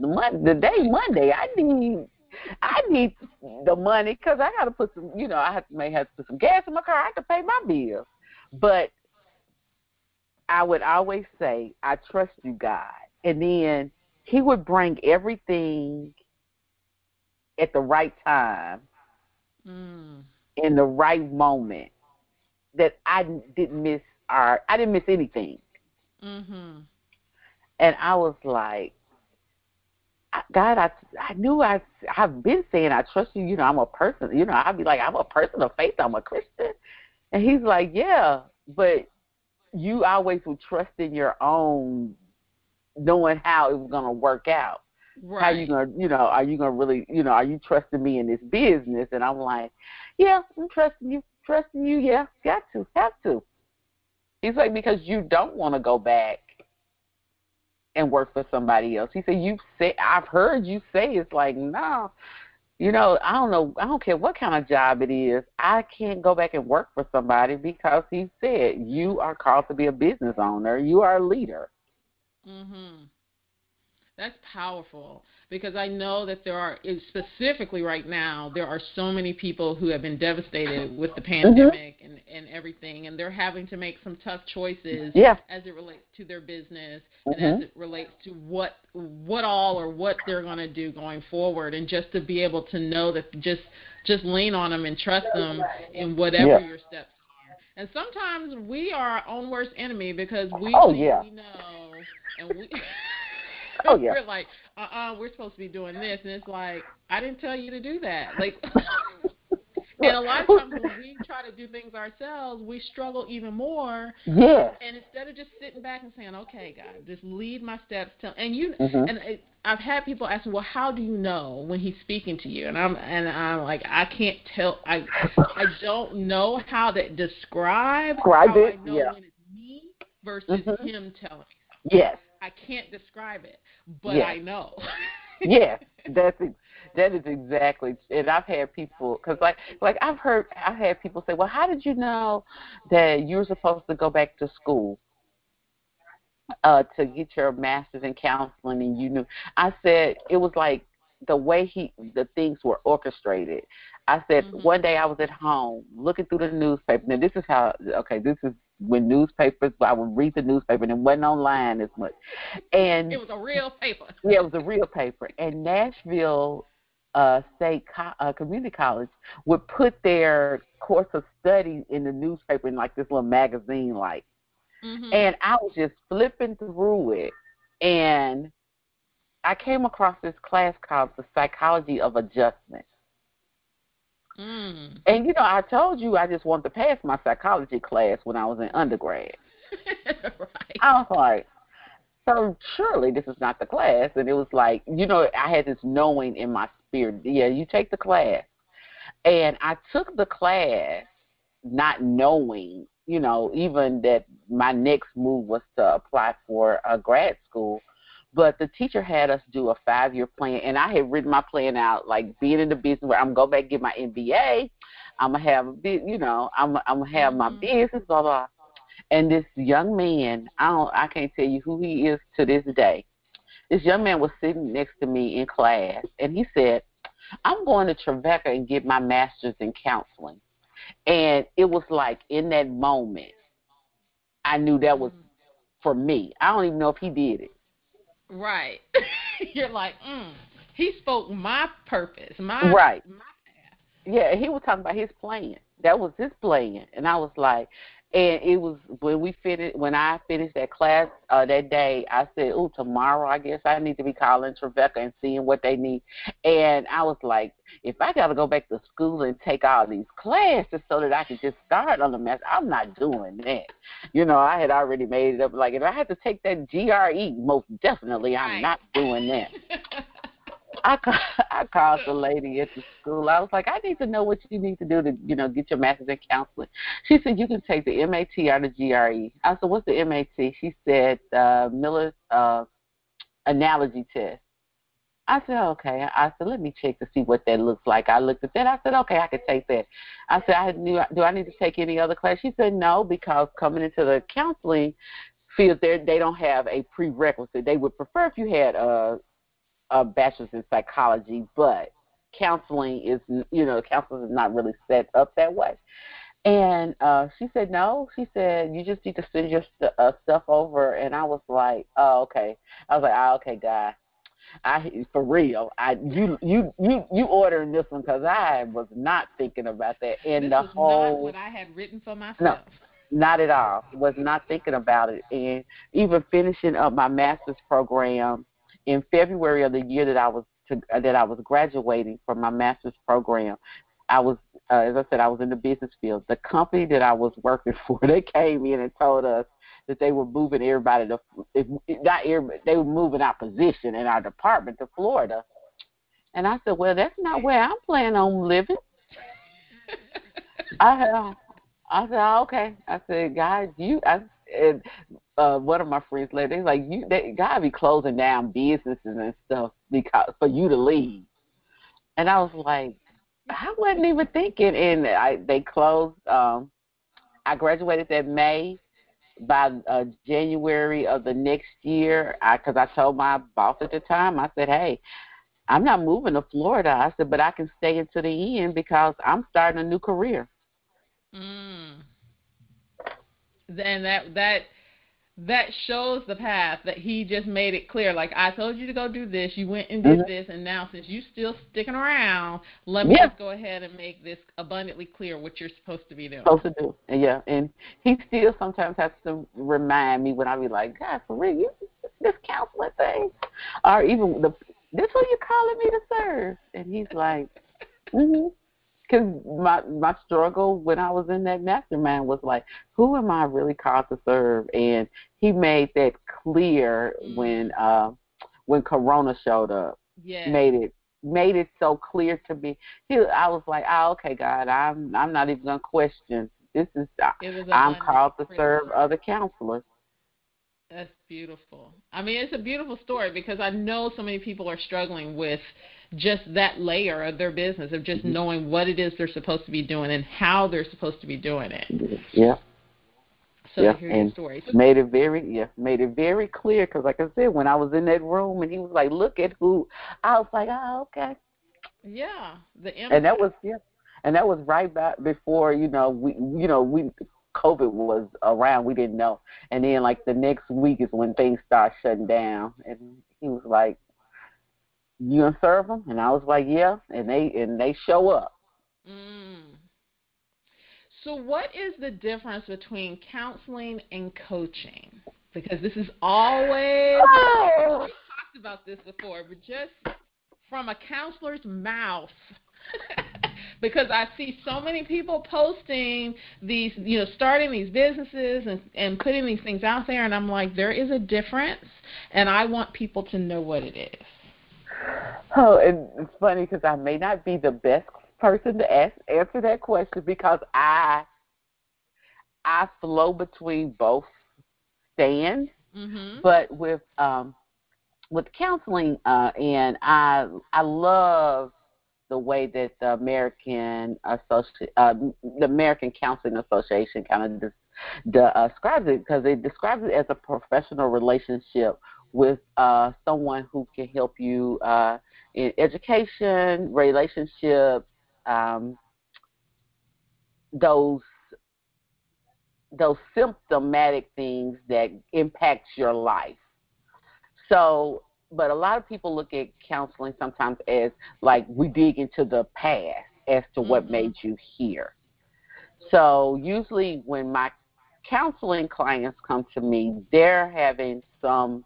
[0.00, 1.32] the money, the day Monday.
[1.32, 2.06] I need,
[2.62, 3.14] I need
[3.64, 6.08] the money because I got to put some, you know, I have to may have
[6.08, 6.96] to put some gas in my car.
[6.96, 8.06] I have to pay my bills,
[8.52, 8.90] but
[10.48, 12.90] I would always say, I trust you, God,
[13.24, 13.90] and then
[14.24, 16.12] He would bring everything
[17.60, 18.80] at the right time
[19.66, 20.24] Mm.
[20.58, 21.90] in the right moment
[22.76, 23.24] that I
[23.56, 24.00] didn't miss
[24.30, 25.58] or I didn't miss anything.
[26.22, 26.84] Mhm.
[27.78, 28.94] And I was like,
[30.52, 31.80] God, I I knew I
[32.16, 33.44] I've been saying I trust you.
[33.44, 34.36] You know, I'm a person.
[34.36, 35.94] You know, I'd be like, I'm a person of faith.
[35.98, 36.72] I'm a Christian.
[37.32, 39.08] And he's like, Yeah, but
[39.72, 42.14] you always would trust in your own
[42.96, 44.82] knowing how it was gonna work out.
[45.22, 45.42] Right.
[45.42, 48.18] How you gonna, you know, are you gonna really, you know, are you trusting me
[48.18, 49.08] in this business?
[49.12, 49.72] And I'm like,
[50.18, 51.98] yeah, I'm trusting you, trusting you.
[51.98, 53.42] Yeah, got to, have to.
[54.42, 56.40] He's like, because you don't want to go back
[57.94, 59.10] and work for somebody else.
[59.14, 62.10] He said, you say, I've heard you say it's like, no,
[62.78, 65.44] you know, I don't know, I don't care what kind of job it is.
[65.58, 69.74] I can't go back and work for somebody because he said you are called to
[69.74, 70.76] be a business owner.
[70.76, 71.70] You are a leader.
[72.46, 73.08] Mhm.
[74.16, 79.32] That's powerful because I know that there are specifically right now there are so many
[79.32, 81.42] people who have been devastated with the mm-hmm.
[81.42, 82.12] pandemic mm-hmm.
[82.12, 85.36] and and everything and they're having to make some tough choices yeah.
[85.48, 87.42] as it relates to their business mm-hmm.
[87.42, 91.22] and as it relates to what what all or what they're going to do going
[91.30, 93.62] forward and just to be able to know that just
[94.06, 95.60] just lean on them and trust them
[95.92, 96.66] in whatever yeah.
[96.66, 97.56] your steps are.
[97.76, 101.22] And sometimes we are our own worst enemy because we oh, yeah.
[101.22, 101.92] we know
[102.38, 102.68] and we
[103.84, 104.12] Oh yeah.
[104.12, 107.20] we're like, uh uh-uh, uh, we're supposed to be doing this and it's like, I
[107.20, 108.32] didn't tell you to do that.
[108.38, 108.56] Like
[110.00, 113.54] and a lot of times when we try to do things ourselves, we struggle even
[113.54, 114.12] more.
[114.26, 114.70] Yeah.
[114.80, 118.34] And instead of just sitting back and saying, "Okay, God, just lead my steps," tell,
[118.36, 118.96] and you mm-hmm.
[118.96, 122.38] and it, I've had people ask me, "Well, how do you know when He's speaking
[122.38, 124.80] to you?" And I'm and I'm like, I can't tell.
[124.86, 125.04] I
[125.36, 128.16] I don't know how to describe.
[128.16, 128.78] Describe how it.
[128.80, 129.12] I know yeah.
[129.12, 129.82] when it's me
[130.24, 130.86] versus mm-hmm.
[130.86, 131.98] Him telling me.
[131.98, 132.18] Yes.
[132.42, 133.58] I can't describe it,
[134.02, 134.74] but I know.
[135.40, 135.78] yeah,
[136.10, 136.40] that's
[136.96, 137.96] that is exactly.
[138.10, 141.66] And I've had people because like like I've heard I've had people say, well, how
[141.66, 142.44] did you know
[142.90, 144.98] that you were supposed to go back to school?
[146.62, 149.26] Uh, to get your master's in counseling, and you knew.
[149.56, 150.84] I said it was like
[151.26, 153.64] the way he the things were orchestrated.
[154.06, 154.62] I said mm-hmm.
[154.62, 157.04] one day I was at home looking through the newspaper.
[157.06, 160.92] Now this is how okay, this is when newspapers I would read the newspaper and
[160.92, 162.12] it wasn't online as much.
[162.72, 164.06] And it was a real paper.
[164.24, 165.28] yeah, it was a real paper.
[165.38, 166.66] And Nashville
[167.14, 169.08] uh, State Co- uh, Community College
[169.44, 174.24] would put their course of study in the newspaper in like this little magazine, like.
[174.84, 175.14] Mm-hmm.
[175.14, 177.32] And I was just flipping through it,
[177.80, 178.52] and
[179.44, 182.84] I came across this class called the Psychology of Adjustment.
[184.38, 184.98] Mm.
[185.06, 188.36] And you know, I told you I just wanted to pass my psychology class when
[188.36, 189.36] I was in undergrad.
[190.06, 190.78] right.
[190.80, 191.46] I was like,
[192.26, 194.10] so surely this is not the class.
[194.16, 197.20] And it was like, you know, I had this knowing in my spirit.
[197.22, 198.42] Yeah, you take the class.
[199.24, 201.04] And I took the class
[201.62, 207.36] not knowing, you know, even that my next move was to apply for a grad
[207.48, 207.80] school.
[208.34, 211.42] But the teacher had us do a five year plan, and I had written my
[211.48, 213.92] plan out like being in the business where I'm going go back and get my
[213.98, 214.70] MBA.
[215.20, 217.60] I'm gonna have you know, I'm I'm gonna have my mm-hmm.
[217.60, 218.46] business, blah blah.
[219.10, 222.64] And this young man, I don't, I can't tell you who he is to this
[222.74, 223.04] day.
[223.70, 226.82] This young man was sitting next to me in class, and he said,
[227.44, 230.40] "I'm going to Trevecca and get my master's in counseling."
[231.06, 233.32] And it was like in that moment,
[234.44, 235.20] I knew that was mm-hmm.
[235.82, 236.32] for me.
[236.40, 237.53] I don't even know if he did it.
[238.30, 238.80] Right.
[239.54, 240.32] You're like, mm,
[240.74, 243.02] he spoke my purpose, my right.
[243.08, 243.78] My path.
[244.06, 245.56] Yeah, he was talking about his plan.
[245.82, 247.68] That was his plan, and I was like,
[248.14, 252.06] and it was when we finished when I finished that class uh, that day.
[252.08, 255.62] I said, "Oh, tomorrow I guess I need to be calling Trevecca and seeing what
[255.62, 256.00] they need."
[256.44, 259.86] And I was like, "If I got to go back to school and take all
[259.88, 263.66] these classes so that I could just start on the mess, I'm not doing that."
[264.12, 265.52] You know, I had already made it up.
[265.52, 268.60] Like if I had to take that GRE, most definitely I'm right.
[268.60, 269.50] not doing that.
[270.82, 270.98] I
[271.50, 273.28] I called the lady at the school.
[273.28, 275.48] I was like, I need to know what you need to do to, you know,
[275.48, 276.68] get your master's in counseling.
[277.04, 279.32] She said you can take the MAT or the GRE.
[279.44, 280.26] I said, what's the MAT?
[280.36, 282.64] She said uh, Miller's uh,
[283.46, 284.40] analogy test.
[285.26, 286.06] I said, okay.
[286.14, 288.10] I said, let me check to see what that looks like.
[288.10, 288.66] I looked at that.
[288.66, 289.86] I said, okay, I could take that.
[290.28, 292.38] I said, I knew, do I need to take any other class?
[292.42, 294.92] She said, no, because coming into the counseling
[295.56, 297.64] field, they they don't have a prerequisite.
[297.64, 299.18] They would prefer if you had a
[299.90, 301.92] a bachelor's in psychology, but
[302.36, 303.20] counseling is,
[303.50, 305.74] you know, counseling is not really set up that way.
[306.44, 308.08] And uh, she said, no.
[308.16, 310.94] She said, you just need to send your st- uh, stuff over.
[310.94, 312.56] And I was like, oh, okay.
[312.88, 313.94] I was like, oh, okay, guy.
[314.62, 315.70] I for real.
[315.78, 320.18] I you you you you ordering this one because I was not thinking about that.
[320.26, 322.38] And this the whole what I had written for myself.
[322.40, 322.58] No,
[323.10, 323.84] not at all.
[323.94, 325.22] Was not thinking about it.
[325.32, 325.64] And
[325.94, 328.44] even finishing up my master's program
[328.86, 332.50] in February of the year that I was to, that I was graduating from my
[332.50, 333.56] master's program,
[334.08, 334.36] I was,
[334.70, 336.24] uh, as I said, I was in the business field.
[336.28, 339.46] The company that I was working for, they came in and told us
[339.88, 341.20] that they were moving everybody to,
[341.54, 341.66] if,
[342.02, 345.44] not everybody, they were moving our position in our department to Florida.
[346.34, 348.76] And I said, well, that's not where I'm planning on living.
[350.80, 351.34] I, uh,
[351.90, 352.74] I said, oh, okay.
[352.88, 354.20] I said, guys, you, I,
[354.58, 354.82] and
[355.36, 358.98] uh, one of my friends later, they like, you, they gotta be closing down businesses
[359.04, 361.24] and stuff because for you to leave.
[362.16, 362.96] And I was like,
[363.50, 364.74] I wasn't even thinking.
[364.76, 366.16] And I they closed.
[366.28, 366.70] Um,
[367.46, 368.78] I graduated that May,
[369.40, 374.00] by uh, January of the next year, I because I told my boss at the
[374.00, 375.00] time, I said, "Hey,
[375.68, 379.14] I'm not moving to Florida." I said, "But I can stay until the end because
[379.24, 380.48] I'm starting a new career."
[381.34, 382.02] Mm.
[383.68, 384.62] And that that
[385.36, 388.12] that shows the path that he just made it clear.
[388.12, 390.30] Like I told you to go do this, you went and did mm-hmm.
[390.30, 393.26] this, and now since you're still sticking around, let me yeah.
[393.26, 396.42] just go ahead and make this abundantly clear what you're supposed to be doing.
[396.44, 397.40] Supposed to do, yeah.
[397.48, 397.68] And
[398.04, 401.70] he still sometimes has to remind me when I be like, God, for real, you
[402.20, 403.30] this counseling thing,
[403.84, 404.54] or even the
[404.92, 407.48] this what you calling me to serve, and he's like,
[408.12, 408.48] mm-hmm
[409.14, 413.44] because my my struggle when I was in that mastermind was like, who am I
[413.44, 414.66] really called to serve?
[414.74, 415.08] And
[415.40, 417.36] he made that clear mm-hmm.
[417.36, 418.12] when uh,
[418.66, 419.98] when Corona showed up.
[420.22, 422.78] Yeah, made it made it so clear to me.
[423.08, 426.50] He, I was like, oh, okay, God, I'm I'm not even gonna question.
[426.74, 429.84] This is I'm called to serve other counselors.
[430.90, 431.94] That's beautiful.
[432.12, 435.60] I mean, it's a beautiful story because I know so many people are struggling with
[436.16, 439.70] just that layer of their business of just knowing what it is they're supposed to
[439.70, 442.20] be doing and how they're supposed to be doing it.
[442.32, 442.56] Yeah.
[443.74, 444.32] So yeah, and.
[444.72, 447.92] Made it very yeah, made it very clear because, like I said, when I was
[447.92, 449.88] in that room and he was like, "Look at who,"
[450.22, 451.36] I was like, "Oh, okay."
[452.04, 453.14] Yeah, the impact.
[453.14, 453.78] and that was yeah,
[454.22, 457.10] and that was right back before you know we you know we
[457.54, 459.40] COVID was around, we didn't know.
[459.70, 462.74] And then like the next week is when things start shutting down.
[462.84, 462.98] And
[463.40, 463.96] he was like,
[465.26, 468.52] "You gonna serve them?" And I was like, "Yeah." And they and they show up.
[469.08, 469.76] Mm.
[471.24, 475.10] So, what is the difference between counseling and coaching?
[475.54, 478.00] Because this is always oh.
[478.04, 479.92] we talked about this before, but just
[480.68, 482.30] from a counselor's mouth.
[483.80, 489.18] because I see so many people posting these, you know, starting these businesses and and
[489.18, 491.86] putting these things out there, and I'm like, there is a difference,
[492.32, 494.26] and I want people to know what it is.
[495.56, 498.08] Oh, and it's funny because I may not be the best
[498.40, 501.22] person to ask answer that question because I
[502.64, 504.24] I flow between both
[505.12, 506.40] stands, mm-hmm.
[506.42, 507.54] but with um
[508.30, 511.70] with counseling uh and I I love
[512.30, 515.14] the way that the American Associ- uh,
[515.58, 517.72] the American Counseling Association kind of
[518.30, 521.98] des- uh, describes it because it describes it as a professional relationship
[522.34, 525.18] with uh, someone who can help you uh,
[525.54, 528.06] in education, relationships,
[528.44, 528.98] um,
[530.72, 531.20] those
[532.96, 536.56] those symptomatic things that impacts your life.
[537.68, 542.44] So but a lot of people look at counseling sometimes as like we dig into
[542.44, 543.90] the past as to mm-hmm.
[543.90, 545.14] what made you here.
[546.10, 547.70] So usually when my
[548.28, 551.84] counseling clients come to me, they're having some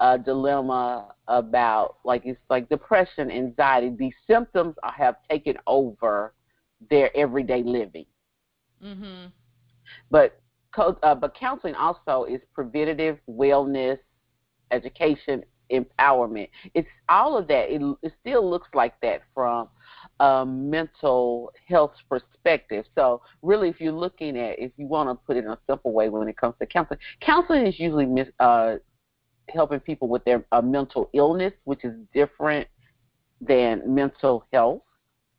[0.00, 3.94] uh, dilemma about like it's like depression, anxiety.
[3.96, 6.34] These symptoms have taken over
[6.88, 8.06] their everyday living.
[8.82, 9.26] Mm-hmm.
[10.10, 10.40] But
[10.76, 13.98] uh, but counseling also is preventative wellness,
[14.70, 16.48] education, empowerment.
[16.74, 17.72] It's all of that.
[17.72, 19.68] It, it still looks like that from
[20.20, 22.86] a mental health perspective.
[22.94, 25.92] So really, if you're looking at, if you want to put it in a simple
[25.92, 28.76] way when it comes to counseling, counseling is usually mis, uh,
[29.52, 32.66] helping people with their uh, mental illness, which is different
[33.40, 34.82] than mental health.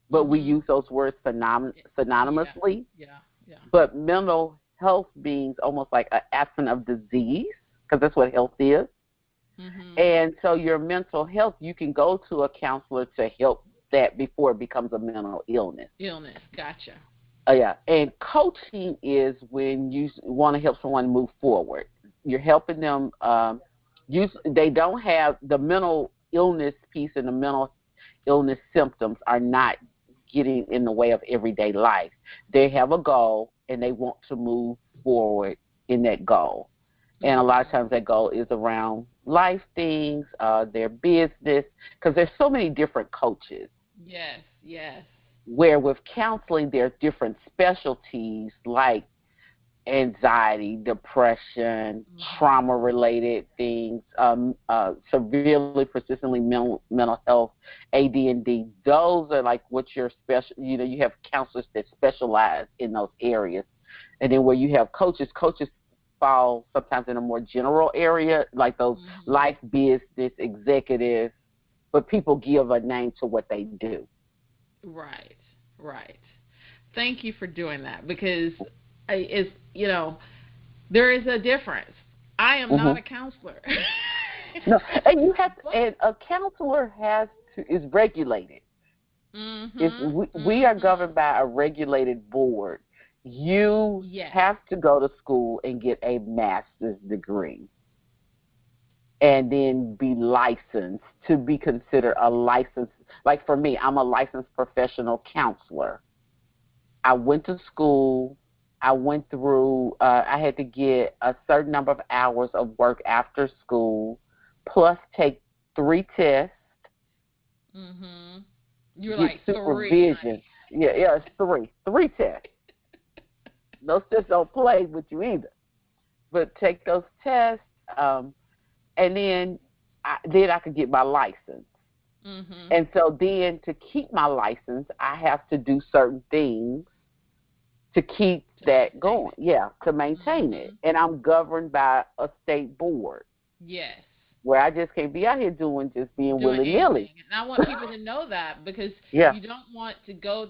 [0.09, 0.49] But we mm-hmm.
[0.49, 2.85] use those words synonym- synonymously.
[2.97, 3.07] Yeah.
[3.47, 3.57] yeah.
[3.71, 7.45] But mental health being almost like an absence of disease,
[7.83, 8.87] because that's what health is.
[9.59, 9.99] Mm-hmm.
[9.99, 14.51] And so your mental health, you can go to a counselor to help that before
[14.51, 15.89] it becomes a mental illness.
[15.99, 16.93] Illness, gotcha.
[17.47, 21.85] Oh yeah, and coaching is when you want to help someone move forward.
[22.23, 23.11] You're helping them.
[23.21, 23.61] Um,
[24.09, 27.73] they don't have the mental illness piece and the mental
[28.25, 29.77] illness symptoms are not
[30.31, 32.11] getting in the way of everyday life.
[32.53, 36.69] They have a goal and they want to move forward in that goal.
[37.23, 42.15] And a lot of times that goal is around life things, uh, their business, because
[42.15, 43.69] there's so many different coaches.
[44.03, 45.03] Yes, yes.
[45.45, 49.03] Where with counseling, there are different specialties like
[49.87, 52.37] anxiety, depression, mm-hmm.
[52.37, 57.51] trauma related things, um, uh, severely persistently mental, mental health,
[57.93, 58.67] AD&D.
[58.85, 63.09] Those are like what your special, you know, you have counselors that specialize in those
[63.21, 63.65] areas.
[64.21, 65.67] And then where you have coaches, coaches
[66.19, 69.31] fall sometimes in a more general area, like those mm-hmm.
[69.31, 71.33] life business executives,
[71.91, 74.07] but people give a name to what they do.
[74.83, 75.35] Right,
[75.77, 76.19] right.
[76.93, 78.53] Thank you for doing that because
[79.13, 80.17] it's, you know,
[80.89, 81.91] There is a difference.
[82.37, 82.83] I am mm-hmm.
[82.83, 83.61] not a counselor.
[84.67, 88.61] no, and you have to, and a counselor has to is regulated.
[89.33, 90.45] Mm-hmm, if we, mm-hmm.
[90.45, 92.81] we are governed by a regulated board,
[93.23, 94.31] you yes.
[94.33, 97.69] have to go to school and get a master's degree
[99.21, 102.91] and then be licensed to be considered a licensed
[103.23, 106.01] like for me i'm a licensed professional counselor
[107.03, 108.35] i went to school
[108.81, 113.01] i went through uh, i had to get a certain number of hours of work
[113.05, 114.19] after school
[114.67, 115.41] plus take
[115.75, 116.55] three tests
[117.75, 118.39] Mm-hmm.
[118.99, 120.81] you're like supervision three.
[120.81, 122.49] yeah yeah it's three three tests
[123.81, 125.49] those tests don't play with you either
[126.33, 127.63] but take those tests
[127.97, 128.33] um
[128.97, 129.59] and then
[130.03, 131.65] I, then I could get my license.
[132.25, 132.71] Mm-hmm.
[132.71, 136.85] And so then to keep my license, I have to do certain things
[137.93, 139.31] to keep that going.
[139.37, 140.53] Yeah, to maintain mm-hmm.
[140.53, 140.73] it.
[140.83, 143.23] And I'm governed by a state board.
[143.59, 143.97] Yes.
[144.43, 147.13] Where I just can't be out here doing just being willy nilly.
[147.29, 149.33] And I want people to know that because yeah.
[149.33, 150.49] you don't want to go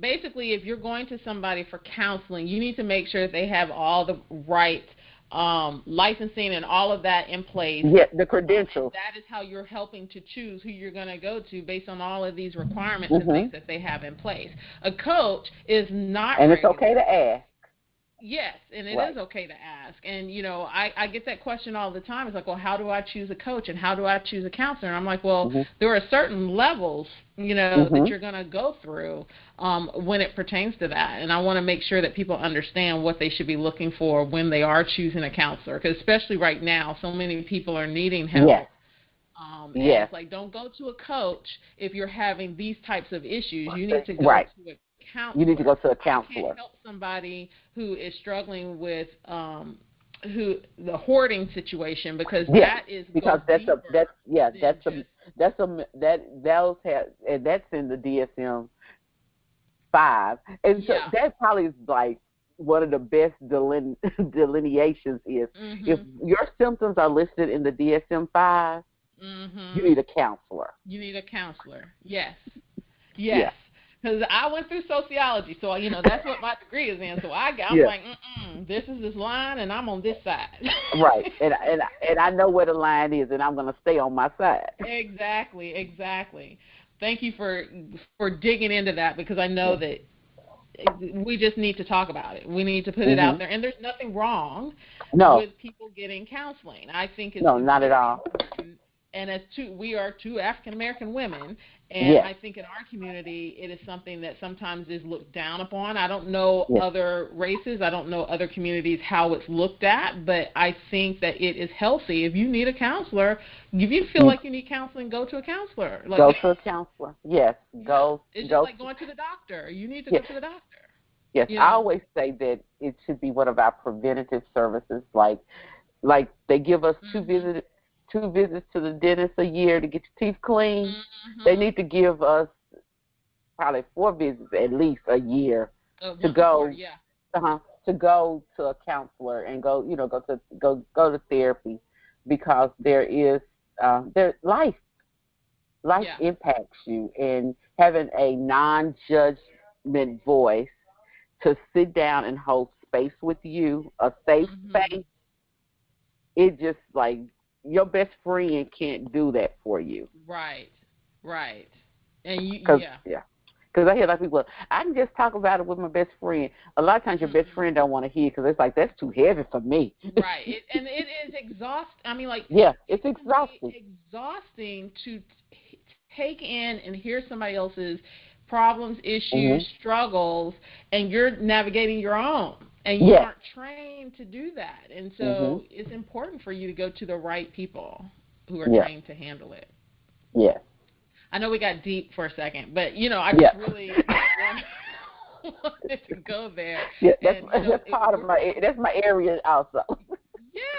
[0.00, 3.46] basically if you're going to somebody for counseling, you need to make sure that they
[3.46, 4.84] have all the right
[5.32, 7.84] um, licensing and all of that in place.
[7.86, 8.92] Yeah, the credentials.
[8.92, 12.00] That is how you're helping to choose who you're going to go to based on
[12.00, 13.28] all of these requirements mm-hmm.
[13.28, 14.50] and things that they have in place.
[14.82, 16.40] A coach is not.
[16.40, 17.44] And it's okay to ask.
[18.20, 19.10] Yes, and it right.
[19.10, 19.94] is okay to ask.
[20.02, 22.26] And you know, I I get that question all the time.
[22.26, 24.50] It's like, well, how do I choose a coach and how do I choose a
[24.50, 24.88] counselor?
[24.88, 25.62] And I'm like, well, mm-hmm.
[25.80, 27.06] there are certain levels,
[27.36, 27.94] you know, mm-hmm.
[27.94, 29.26] that you're going to go through
[29.58, 31.20] um, when it pertains to that.
[31.20, 34.24] And I want to make sure that people understand what they should be looking for
[34.24, 38.26] when they are choosing a counselor, because especially right now, so many people are needing
[38.26, 38.48] help.
[38.48, 38.66] Yes.
[39.38, 40.04] Um, yes.
[40.04, 41.46] It's like don't go to a coach
[41.76, 43.68] if you're having these types of issues.
[43.76, 44.48] You need to go right.
[44.64, 44.76] to a
[45.12, 45.40] counselor.
[45.40, 46.54] You need to go to a counselor.
[46.54, 49.78] Help somebody who is struggling with um,
[50.24, 55.04] who the hoarding situation because yeah, that is because that's a that's yeah that's a
[55.36, 58.68] that's a that those have and that's in the DSM
[59.92, 61.08] five and so yeah.
[61.12, 62.18] that probably is like
[62.56, 63.96] one of the best deline,
[64.30, 65.86] delineations is mm-hmm.
[65.86, 68.82] if your symptoms are listed in the DSM 5
[69.22, 69.76] mm-hmm.
[69.76, 70.72] you need a counselor.
[70.86, 71.92] You need a counselor.
[72.02, 72.34] Yes.
[73.16, 73.52] Yes.
[74.06, 77.20] Because I went through sociology, so you know that's what my degree is in.
[77.22, 77.86] So I got, I'm yeah.
[77.86, 80.48] like, mm this is this line, and I'm on this side.
[81.00, 83.98] right, and and and I know where the line is, and I'm going to stay
[83.98, 84.70] on my side.
[84.86, 86.58] Exactly, exactly.
[87.00, 87.64] Thank you for
[88.16, 90.04] for digging into that because I know that
[91.12, 92.48] we just need to talk about it.
[92.48, 93.10] We need to put mm-hmm.
[93.10, 94.74] it out there, and there's nothing wrong
[95.12, 95.38] no.
[95.38, 96.88] with people getting counseling.
[96.90, 98.24] I think it's no, not at all.
[99.16, 101.56] And as two, we are two African American women,
[101.90, 102.24] and yes.
[102.26, 105.96] I think in our community, it is something that sometimes is looked down upon.
[105.96, 106.80] I don't know yes.
[106.82, 111.40] other races, I don't know other communities how it's looked at, but I think that
[111.40, 112.24] it is healthy.
[112.24, 113.38] If you need a counselor,
[113.72, 114.26] if you feel mm.
[114.26, 116.02] like you need counseling, go to a counselor.
[116.06, 117.14] Like, go to a counselor.
[117.22, 117.54] Yes,
[117.86, 118.22] go.
[118.34, 119.70] It's go just like going to the doctor.
[119.70, 120.22] You need to yes.
[120.22, 120.60] go to the doctor.
[121.34, 121.62] Yes, you know?
[121.62, 125.38] I always say that it should be one of our preventative services, like
[126.02, 127.12] like they give us mm-hmm.
[127.12, 127.68] two visits
[128.16, 130.86] two visits to the dentist a year to get your teeth clean.
[130.86, 131.44] Mm-hmm.
[131.44, 132.48] They need to give us
[133.56, 135.70] probably four visits at least a year
[136.02, 136.58] uh, to go.
[136.58, 136.94] Four, yeah.
[137.34, 141.20] Uh-huh, to go to a counselor and go, you know, go to go go to
[141.28, 141.78] therapy
[142.26, 143.40] because there is
[143.82, 144.74] uh, there life
[145.82, 146.28] life yeah.
[146.28, 150.68] impacts you and having a non-judgment voice
[151.42, 154.70] to sit down and hold space with you, a safe mm-hmm.
[154.70, 155.04] space.
[156.34, 157.20] It just like
[157.66, 160.08] your best friend can't do that for you.
[160.26, 160.70] Right,
[161.22, 161.68] right.
[162.24, 162.96] And you, Cause, yeah.
[163.04, 163.22] Yeah.
[163.72, 165.88] Because I hear a lot of people, I can just talk about it with my
[165.88, 166.48] best friend.
[166.78, 167.40] A lot of times your mm-hmm.
[167.40, 169.94] best friend don't want to hear because it's like, that's too heavy for me.
[170.16, 170.46] right.
[170.46, 172.00] It, and it is exhausting.
[172.06, 173.72] I mean, like, yeah, it's it exhausting.
[174.08, 175.18] exhausting to
[175.50, 175.78] t-
[176.16, 178.00] take in and hear somebody else's
[178.48, 179.78] problems, issues, mm-hmm.
[179.78, 180.54] struggles,
[180.92, 182.56] and you're navigating your own
[182.86, 183.22] and you yes.
[183.24, 184.84] aren't trained to do that.
[184.94, 185.64] And so mm-hmm.
[185.70, 188.04] it's important for you to go to the right people
[188.48, 188.84] who are yeah.
[188.84, 189.68] trained to handle it.
[190.34, 190.58] Yeah.
[191.32, 193.90] I know we got deep for a second, but you know, I just really
[195.42, 196.80] wanted to go there.
[197.00, 199.82] Yeah, that's, and, you know, that's part of my that's my area also.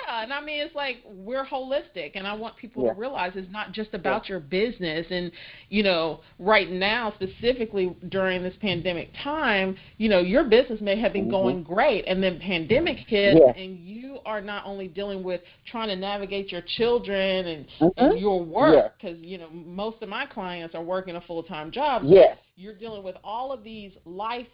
[0.07, 2.93] Yeah, and I mean it's like we're holistic, and I want people yeah.
[2.93, 4.33] to realize it's not just about yeah.
[4.33, 5.05] your business.
[5.09, 5.31] And
[5.69, 11.13] you know, right now, specifically during this pandemic time, you know, your business may have
[11.13, 11.31] been mm-hmm.
[11.31, 13.61] going great, and then pandemic hit, yeah.
[13.61, 17.87] and you are not only dealing with trying to navigate your children and, mm-hmm.
[17.97, 21.71] and your work, because you know most of my clients are working a full time
[21.71, 22.03] job.
[22.05, 22.37] Yes.
[22.55, 24.47] You're dealing with all of these life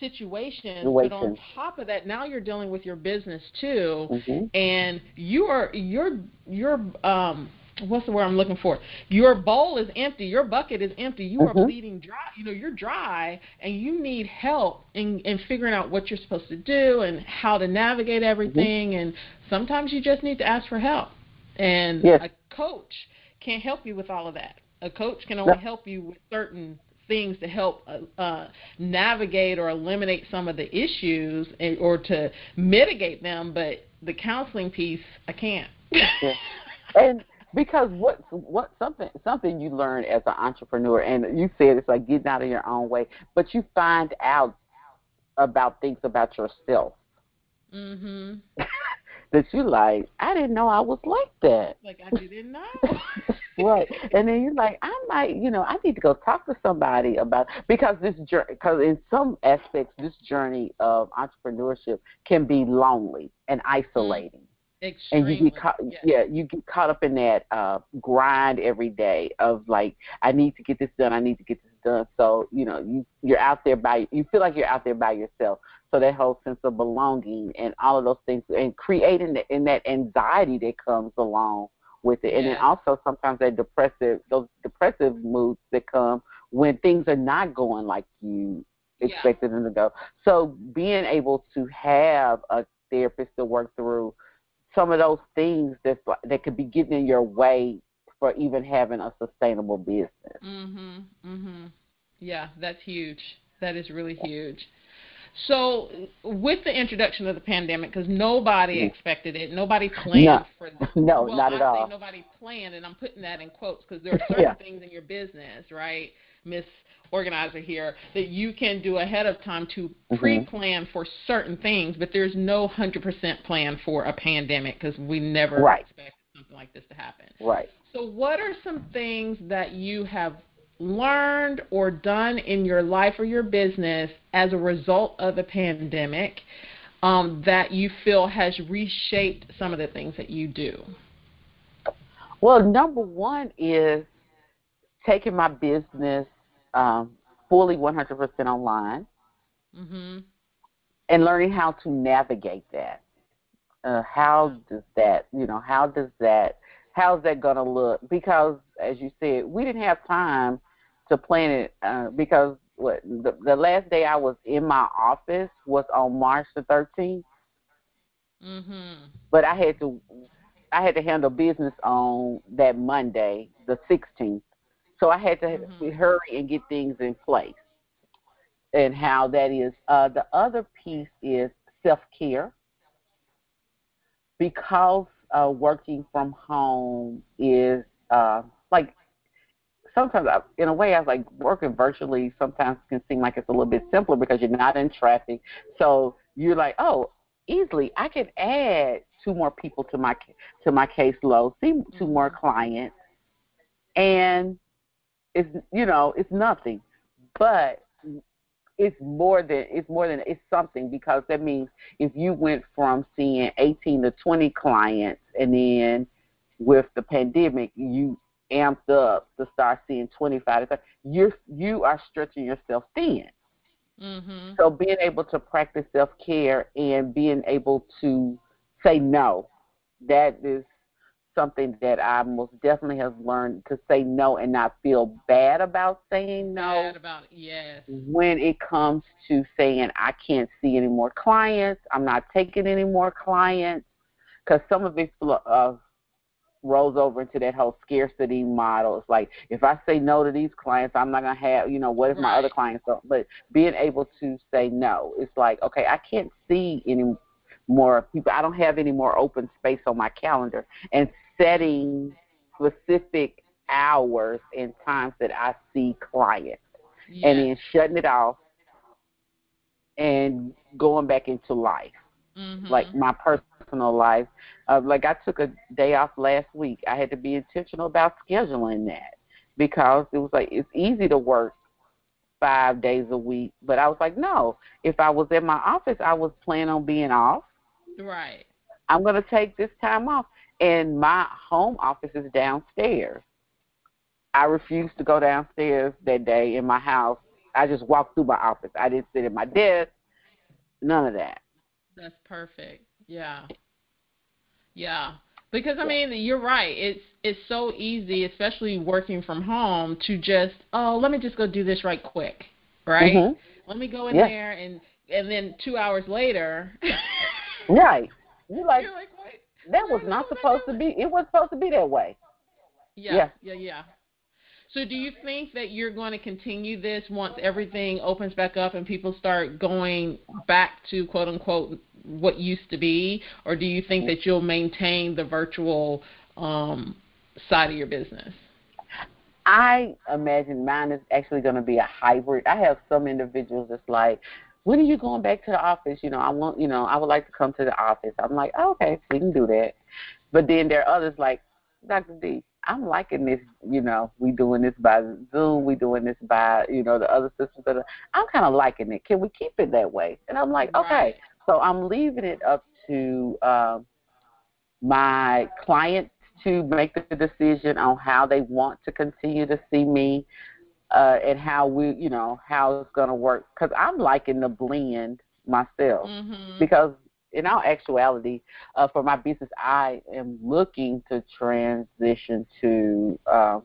[0.00, 4.44] situations, but on top of that, now you're dealing with your business too, mm-hmm.
[4.54, 7.48] and you are you're you're um
[7.82, 8.78] what's the word I'm looking for?
[9.08, 11.58] Your bowl is empty, your bucket is empty, you mm-hmm.
[11.58, 12.16] are bleeding dry.
[12.36, 16.48] You know, you're dry, and you need help in in figuring out what you're supposed
[16.48, 18.90] to do and how to navigate everything.
[18.90, 18.98] Mm-hmm.
[18.98, 19.14] And
[19.50, 21.08] sometimes you just need to ask for help.
[21.56, 22.20] And yes.
[22.22, 22.92] a coach
[23.40, 24.56] can't help you with all of that.
[24.82, 26.78] A coach can only help you with certain
[27.08, 28.48] things to help uh, uh,
[28.78, 33.52] navigate or eliminate some of the issues and, or to mitigate them.
[33.52, 35.70] But the counseling piece, I can't.
[35.90, 36.34] yeah.
[36.94, 41.88] And because what what something something you learn as an entrepreneur, and you said it's
[41.88, 44.56] like getting out of your own way, but you find out
[45.36, 46.94] about things about yourself.
[47.74, 48.40] Mhm.
[49.32, 51.76] that you like, I didn't know I was like that.
[51.84, 52.62] Like I didn't know.
[53.58, 53.88] right.
[54.12, 57.16] And then you're like, I might, you know, I need to go talk to somebody
[57.16, 63.30] about because this journey, because in some aspects, this journey of entrepreneurship can be lonely
[63.48, 64.40] and isolating.
[64.82, 66.00] Extremely, and you get caught, yes.
[66.04, 70.54] yeah, you get caught up in that uh, grind every day of like, I need
[70.56, 72.06] to get this done, I need to get this done.
[72.18, 75.12] So you know, you you're out there by, you feel like you're out there by
[75.12, 75.60] yourself.
[75.90, 79.66] So that whole sense of belonging and all of those things, and creating the, and
[79.66, 81.68] that anxiety that comes along
[82.06, 87.04] with it, and then also sometimes that depressive, those depressive moods that come when things
[87.08, 88.64] are not going like you
[89.00, 89.56] expected yeah.
[89.56, 89.92] them to go.
[90.24, 94.14] So being able to have a therapist to work through
[94.74, 97.80] some of those things that that could be getting in your way
[98.18, 100.10] for even having a sustainable business.
[100.42, 101.04] Mhm.
[101.24, 101.72] Mhm.
[102.20, 103.20] Yeah, that's huge.
[103.60, 104.68] That is really huge.
[105.46, 105.90] So,
[106.24, 108.88] with the introduction of the pandemic, because nobody mm.
[108.88, 110.46] expected it, nobody planned no.
[110.58, 110.88] for this.
[110.94, 111.88] No, well, not at I all.
[111.88, 114.54] Nobody planned, and I'm putting that in quotes because there are certain yeah.
[114.54, 116.12] things in your business, right,
[116.44, 116.64] Miss
[117.12, 120.16] Organizer here, that you can do ahead of time to mm-hmm.
[120.16, 125.60] pre-plan for certain things, but there's no 100% plan for a pandemic because we never
[125.60, 125.82] right.
[125.82, 127.26] expect something like this to happen.
[127.40, 127.68] Right.
[127.92, 130.36] So, what are some things that you have
[130.78, 136.40] learned or done in your life or your business as a result of the pandemic
[137.02, 140.82] um, that you feel has reshaped some of the things that you do?
[142.40, 144.04] Well, number one is
[145.04, 146.26] taking my business
[146.74, 147.12] um,
[147.48, 149.06] fully 100% online
[149.76, 150.18] mm-hmm.
[151.08, 153.02] and learning how to navigate that.
[153.84, 156.58] Uh, how does that, you know, how does that,
[156.92, 158.00] how's that going to look?
[158.10, 160.60] Because, as you said, we didn't have time
[161.10, 165.50] to plan it uh, because what the, the last day I was in my office
[165.66, 167.24] was on March the 13th.
[168.44, 168.96] Mhm.
[169.30, 170.00] But I had to
[170.72, 174.42] I had to handle business on that Monday, the 16th.
[174.98, 175.90] So I had to mm-hmm.
[175.90, 177.54] hurry and get things in place.
[178.72, 179.72] And how that is.
[179.88, 181.50] Uh, the other piece is
[181.82, 182.52] self care.
[184.38, 188.94] Because uh, working from home is uh, like
[189.96, 192.32] sometimes, I, in a way, I was like working virtually.
[192.38, 195.40] Sometimes can seem like it's a little bit simpler because you're not in traffic.
[195.78, 197.10] So you're like, oh,
[197.48, 200.14] easily I can add two more people to my
[200.64, 202.38] to my caseload, see two more mm-hmm.
[202.38, 202.96] clients,
[203.94, 204.58] and
[205.34, 206.80] it's you know it's nothing,
[207.38, 207.82] but
[208.78, 211.68] it's more than it's more than it's something because that means
[211.98, 216.06] if you went from seeing 18 to 20 clients and then
[216.58, 218.18] with the pandemic you
[218.52, 223.26] amped up to start seeing 25 to 30, you you are stretching yourself thin.
[224.00, 224.52] Mm-hmm.
[224.58, 228.38] So being able to practice self care and being able to
[228.84, 229.48] say no,
[230.06, 230.64] that is
[231.36, 236.00] something that I most definitely have learned to say no and not feel bad about
[236.10, 236.62] saying no.
[236.62, 237.82] Bad about it, yes.
[237.86, 242.84] When it comes to saying I can't see any more clients, I'm not taking any
[242.84, 243.86] more clients,
[244.44, 245.74] because some of it uh,
[246.66, 248.98] rolls over into that whole scarcity model.
[248.98, 251.90] It's like if I say no to these clients, I'm not gonna have you know
[251.90, 253.06] what if my other clients don't?
[253.08, 257.14] But being able to say no, it's like okay, I can't see any
[257.68, 258.32] more people.
[258.32, 261.08] I don't have any more open space on my calendar, and
[261.40, 262.14] setting
[262.54, 266.62] specific hours and times that I see clients,
[267.10, 267.24] yes.
[267.24, 268.36] and then shutting it off
[269.98, 271.92] and going back into life,
[272.36, 272.66] mm-hmm.
[272.66, 274.26] like my personal life.
[274.68, 276.80] Uh, like I took a day off last week.
[276.86, 279.14] I had to be intentional about scheduling that
[279.56, 281.54] because it was like it's easy to work
[282.40, 284.58] five days a week, but I was like, no.
[284.84, 287.44] If I was in my office, I was planning on being off.
[287.98, 288.44] Right.
[288.88, 290.26] I'm going to take this time off,
[290.60, 293.22] and my home office is downstairs.
[294.34, 297.18] I refused to go downstairs that day in my house.
[297.54, 298.70] I just walked through my office.
[298.78, 299.90] I didn't sit at my desk.
[300.82, 301.40] None of that.
[301.96, 302.84] That's perfect.
[303.06, 303.46] Yeah.
[304.74, 305.14] Yeah.
[305.52, 306.76] Because I mean, you're right.
[306.76, 311.46] It's it's so easy, especially working from home, to just oh, let me just go
[311.46, 312.44] do this right quick,
[312.86, 313.14] right?
[313.14, 313.68] Mm-hmm.
[313.68, 314.28] Let me go in Yeah.
[314.28, 316.72] there and and then two hours later,
[317.68, 318.08] Right.
[318.48, 319.08] You like you're like,
[319.70, 320.94] that was not was supposed to be.
[320.98, 322.16] It wasn't supposed to be that way.
[322.94, 323.28] Yeah, Yeah.
[323.42, 323.82] yeah, yeah.
[324.72, 328.74] So do you think that you're going to continue this once everything opens back up
[328.74, 333.82] and people start going back to quote unquote what used to be, or do you
[333.82, 336.02] think that you'll maintain the virtual
[336.36, 336.96] um,
[337.48, 338.32] side of your business?
[339.44, 342.46] I imagine mine is actually going to be a hybrid.
[342.46, 344.20] I have some individuals that's like,
[344.64, 346.00] when are you going back to the office?
[346.02, 348.12] You know, I want, you know, I would like to come to the office.
[348.18, 349.74] I'm like, oh, okay, we can do that.
[350.32, 351.40] But then there are others like,
[351.86, 352.18] Dr.
[352.20, 355.02] D, I'm liking this, you know, we doing this by
[355.32, 357.64] Zoom, we doing this by, you know, the other systems.
[357.64, 359.04] That are, I'm kind of liking it.
[359.04, 360.18] Can we keep it that way?
[360.28, 361.16] And I'm like, okay.
[361.46, 363.86] So I'm leaving it up to um,
[364.82, 366.10] my clients
[366.44, 370.26] to make the decision on how they want to continue to see me
[370.90, 373.46] uh, and how we, you know, how it's going to work.
[373.54, 376.08] Because I'm liking the blend myself.
[376.08, 376.58] Mm-hmm.
[376.58, 376.92] Because
[377.36, 378.40] in all actuality,
[378.76, 383.62] uh, for my business, I am looking to transition to um,